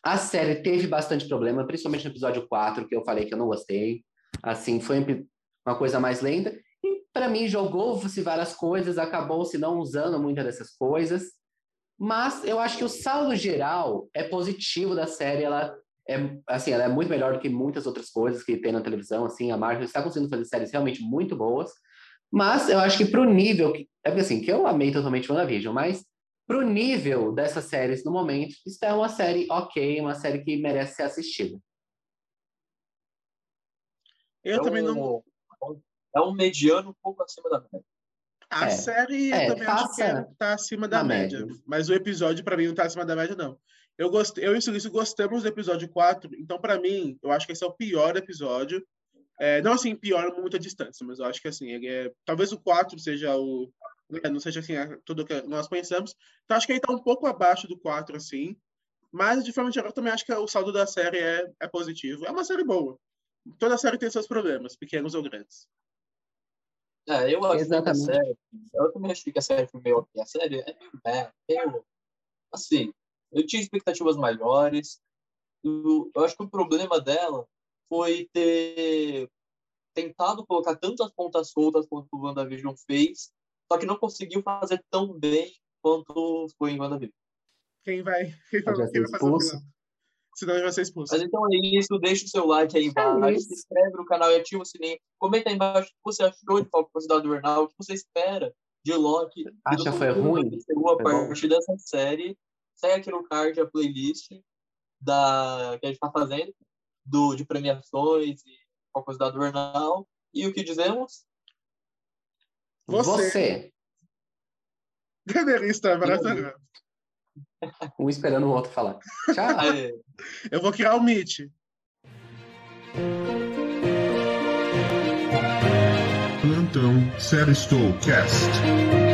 a 0.03 0.17
série 0.17 0.57
teve 0.57 0.87
bastante 0.87 1.27
problema, 1.27 1.67
principalmente 1.67 2.05
no 2.05 2.11
episódio 2.11 2.47
4, 2.47 2.87
que 2.87 2.95
eu 2.95 3.05
falei 3.05 3.25
que 3.25 3.35
eu 3.35 3.39
não 3.39 3.49
gostei. 3.49 4.05
Assim, 4.43 4.81
foi 4.81 5.27
uma 5.67 5.77
coisa 5.77 5.99
mais 5.99 6.21
lenta. 6.21 6.57
E 6.85 7.03
para 7.13 7.29
mim, 7.29 7.49
jogou-se 7.49 8.21
várias 8.23 8.55
coisas, 8.55 8.97
acabou-se 8.97 9.59
não 9.59 9.79
usando 9.79 10.21
muitas 10.21 10.45
dessas 10.45 10.71
coisas. 10.71 11.33
Mas 11.99 12.45
eu 12.45 12.61
acho 12.61 12.79
que 12.79 12.85
o 12.85 12.89
saldo 12.89 13.35
geral 13.35 14.09
é 14.15 14.23
positivo 14.23 14.95
da 14.95 15.07
série. 15.07 15.43
Ela 15.43 15.77
é, 16.09 16.39
assim, 16.47 16.71
ela 16.71 16.85
é 16.85 16.89
muito 16.89 17.11
melhor 17.11 17.35
do 17.35 17.41
que 17.41 17.49
muitas 17.49 17.87
outras 17.87 18.09
coisas 18.09 18.43
que 18.45 18.57
tem 18.57 18.73
na 18.73 18.81
televisão. 18.81 19.25
Assim, 19.25 19.51
a 19.51 19.57
Marvel 19.57 19.85
está 19.85 20.03
conseguindo 20.03 20.31
fazer 20.31 20.45
séries 20.45 20.71
realmente 20.71 21.03
muito 21.03 21.37
boas. 21.37 21.71
Mas 22.31 22.69
eu 22.69 22.79
acho 22.79 22.99
que 22.99 23.05
para 23.05 23.21
o 23.21 23.25
nível, 23.25 23.73
que, 23.73 23.89
é 24.05 24.11
porque 24.11 24.21
assim, 24.21 24.41
que 24.41 24.51
eu 24.51 24.67
amei 24.67 24.93
totalmente 24.93 25.31
WandaVision, 25.31 25.75
mas 25.75 26.05
para 26.49 26.59
o 26.59 26.63
nível 26.63 27.31
dessas 27.31 27.67
séries 27.67 28.03
no 28.03 28.11
momento, 28.11 28.57
isso 28.67 28.83
é 28.83 28.93
uma 28.95 29.11
série 29.11 29.47
ok, 29.51 30.01
uma 30.01 30.15
série 30.15 30.43
que 30.43 30.57
merece 30.57 30.95
ser 30.95 31.03
assistida. 31.03 31.61
Eu 34.43 34.61
é 34.61 34.63
também 34.63 34.83
um, 34.83 34.95
não. 34.95 35.25
É 36.17 36.21
um 36.23 36.33
mediano 36.33 36.89
um 36.89 36.95
pouco 37.03 37.23
acima 37.23 37.51
da 37.51 37.61
média. 37.61 37.87
A 38.49 38.67
é, 38.67 38.71
série 38.71 39.31
é, 39.31 39.45
eu 39.45 39.49
também 39.51 39.69
acho 39.69 39.95
que 39.95 40.03
é, 40.03 40.27
tá 40.39 40.55
acima 40.55 40.89
da 40.89 41.05
média, 41.05 41.41
média, 41.41 41.63
Mas 41.67 41.91
o 41.91 41.95
episódio, 41.95 42.43
para 42.43 42.57
mim, 42.57 42.69
não 42.69 42.75
tá 42.75 42.85
acima 42.85 43.05
da 43.05 43.15
média, 43.15 43.37
não. 43.37 43.61
Eu, 43.99 44.09
gostei, 44.09 44.47
eu 44.47 44.55
e 44.55 44.59
o 44.59 44.63
Silício 44.63 44.91
gostamos 44.91 45.43
do 45.43 45.49
episódio 45.49 45.87
4, 45.87 46.31
então, 46.35 46.59
para 46.59 46.81
mim, 46.81 47.19
eu 47.23 47.31
acho 47.31 47.45
que 47.45 47.53
esse 47.53 47.63
é 47.63 47.67
o 47.67 47.75
pior 47.75 48.17
episódio. 48.17 48.83
É, 49.39 49.61
não 49.61 49.73
assim, 49.73 49.95
pior 49.95 50.35
muita 50.35 50.59
distância, 50.59 51.07
mas 51.07 51.19
eu 51.19 51.27
acho 51.27 51.43
que 51.43 51.49
assim, 51.49 51.87
é. 51.87 52.11
Talvez 52.25 52.53
o 52.53 52.59
4 52.59 52.99
seja 52.99 53.37
o, 53.37 53.71
né, 54.09 54.21
não 54.31 54.41
seja 54.41 54.61
assim 54.61 54.75
tudo 55.05 55.25
que 55.25 55.43
nós 55.43 55.69
pensamos. 55.69 56.17
Então 56.45 56.57
acho 56.57 56.67
que 56.67 56.73
ele 56.73 56.79
está 56.79 56.93
um 56.93 57.03
pouco 57.03 57.27
abaixo 57.27 57.69
do 57.69 57.79
4, 57.79 58.17
assim. 58.17 58.57
Mas, 59.11 59.45
de 59.45 59.53
forma 59.53 59.73
geral, 59.73 59.93
também 59.93 60.13
acho 60.13 60.25
que 60.25 60.33
o 60.33 60.47
saldo 60.47 60.73
da 60.73 60.87
série 60.87 61.19
é, 61.19 61.53
é 61.61 61.69
positivo. 61.69 62.27
É 62.27 62.31
uma 62.31 62.45
série 62.45 62.65
boa. 62.65 62.99
Toda 63.59 63.79
série 63.79 63.99
tem 63.99 64.11
seus 64.11 64.27
problemas, 64.27 64.77
pequenos 64.77 65.15
ou 65.15 65.23
grandes. 65.23 65.67
É, 67.09 67.35
eu 67.35 67.43
acho 67.45 67.65
Exatamente. 67.65 68.05
que 68.05 68.11
a 68.11 68.15
série, 68.15 68.39
eu 68.75 68.93
também 68.93 69.11
achei 69.11 69.33
que 69.33 69.39
a 69.39 69.43
série 69.43 69.67
foi 69.67 69.81
meio 69.81 70.07
A 70.19 70.27
série 70.27 70.61
é 70.61 70.77
meio, 71.07 71.33
meio 71.49 71.85
assim, 72.53 72.93
eu 73.33 73.47
tinha 73.47 73.63
expectativas 73.63 74.17
maiores. 74.17 75.01
Eu, 75.65 76.11
eu 76.15 76.25
acho 76.25 76.37
que 76.37 76.43
o 76.43 76.51
problema 76.51 77.01
dela 77.01 77.49
foi 77.89 78.29
ter 78.31 79.31
tentado 79.95 80.47
colocar 80.47 80.77
tantas 80.77 81.11
pontas 81.13 81.51
soltas 81.51 81.87
quanto 81.87 82.09
o 82.13 82.21
WandaVision 82.21 82.75
fez 82.87 83.33
só 83.71 83.79
que 83.79 83.87
não 83.87 83.97
conseguiu 83.97 84.43
fazer 84.43 84.83
tão 84.91 85.13
bem 85.13 85.53
quanto 85.83 86.47
foi 86.59 86.73
em 86.73 86.81
WandaVision. 86.81 87.13
Quem 87.85 88.03
vai, 88.03 88.35
quem 88.51 88.63
vai, 88.63 88.75
quem 88.91 89.03
vai 89.03 89.11
fazer 89.11 89.31
o 89.31 89.41
final? 89.41 89.63
Senão 90.39 90.55
ele 90.55 90.63
vai 90.63 90.73
ser 90.73 90.83
expulso. 90.83 91.13
Mas 91.13 91.23
então 91.23 91.43
é 91.53 91.57
isso, 91.57 91.99
deixa 91.99 92.25
o 92.25 92.29
seu 92.29 92.47
like 92.47 92.77
aí 92.77 92.87
embaixo, 92.87 93.25
é 93.25 93.39
se 93.41 93.53
inscreve 93.53 93.97
no 93.97 94.05
canal 94.05 94.31
e 94.31 94.37
ativa 94.37 94.63
o 94.63 94.65
sininho. 94.65 94.97
Comenta 95.19 95.51
aí 95.51 95.57
embaixo 95.57 95.89
o 95.89 95.91
que 95.91 96.15
você 96.17 96.23
achou 96.23 96.63
de 96.63 96.69
Falcão 96.71 97.01
Cidade 97.01 97.27
Invernal, 97.27 97.65
o 97.65 97.69
que 97.69 97.75
você 97.77 97.93
espera 97.93 98.55
de 98.85 98.95
Loki. 98.95 99.45
Acha 99.65 99.93
foi 99.93 100.11
ruim? 100.11 100.49
Que 100.49 100.61
chegou 100.63 100.93
a 100.93 100.97
partir 100.97 101.49
dessa 101.49 101.77
série. 101.79 102.39
Segue 102.77 102.95
aqui 102.95 103.11
no 103.11 103.25
card 103.25 103.61
a 103.61 103.67
playlist 103.67 104.31
da, 105.01 105.77
que 105.81 105.87
a 105.87 105.89
gente 105.89 105.99
tá 105.99 106.11
fazendo, 106.13 106.55
do, 107.05 107.35
de 107.35 107.45
premiações 107.45 108.41
e 108.47 108.55
Falcão 108.93 109.15
Cidade 109.15 109.37
Invernal. 109.37 110.07
E 110.33 110.47
o 110.47 110.53
que 110.53 110.63
dizemos? 110.63 111.25
Você. 112.89 113.71
Deveria 115.27 115.69
maravilhoso. 115.99 116.55
Um 117.99 118.09
esperando 118.09 118.47
o 118.47 118.51
outro 118.51 118.71
falar. 118.71 118.99
Tchau. 119.35 119.57
Eu 120.51 120.63
vou 120.63 120.73
criar 120.73 120.95
o 120.95 121.03
Meet. 121.03 121.51
Plantão 126.41 127.21
Sério 127.21 127.55
Cast. 128.01 129.08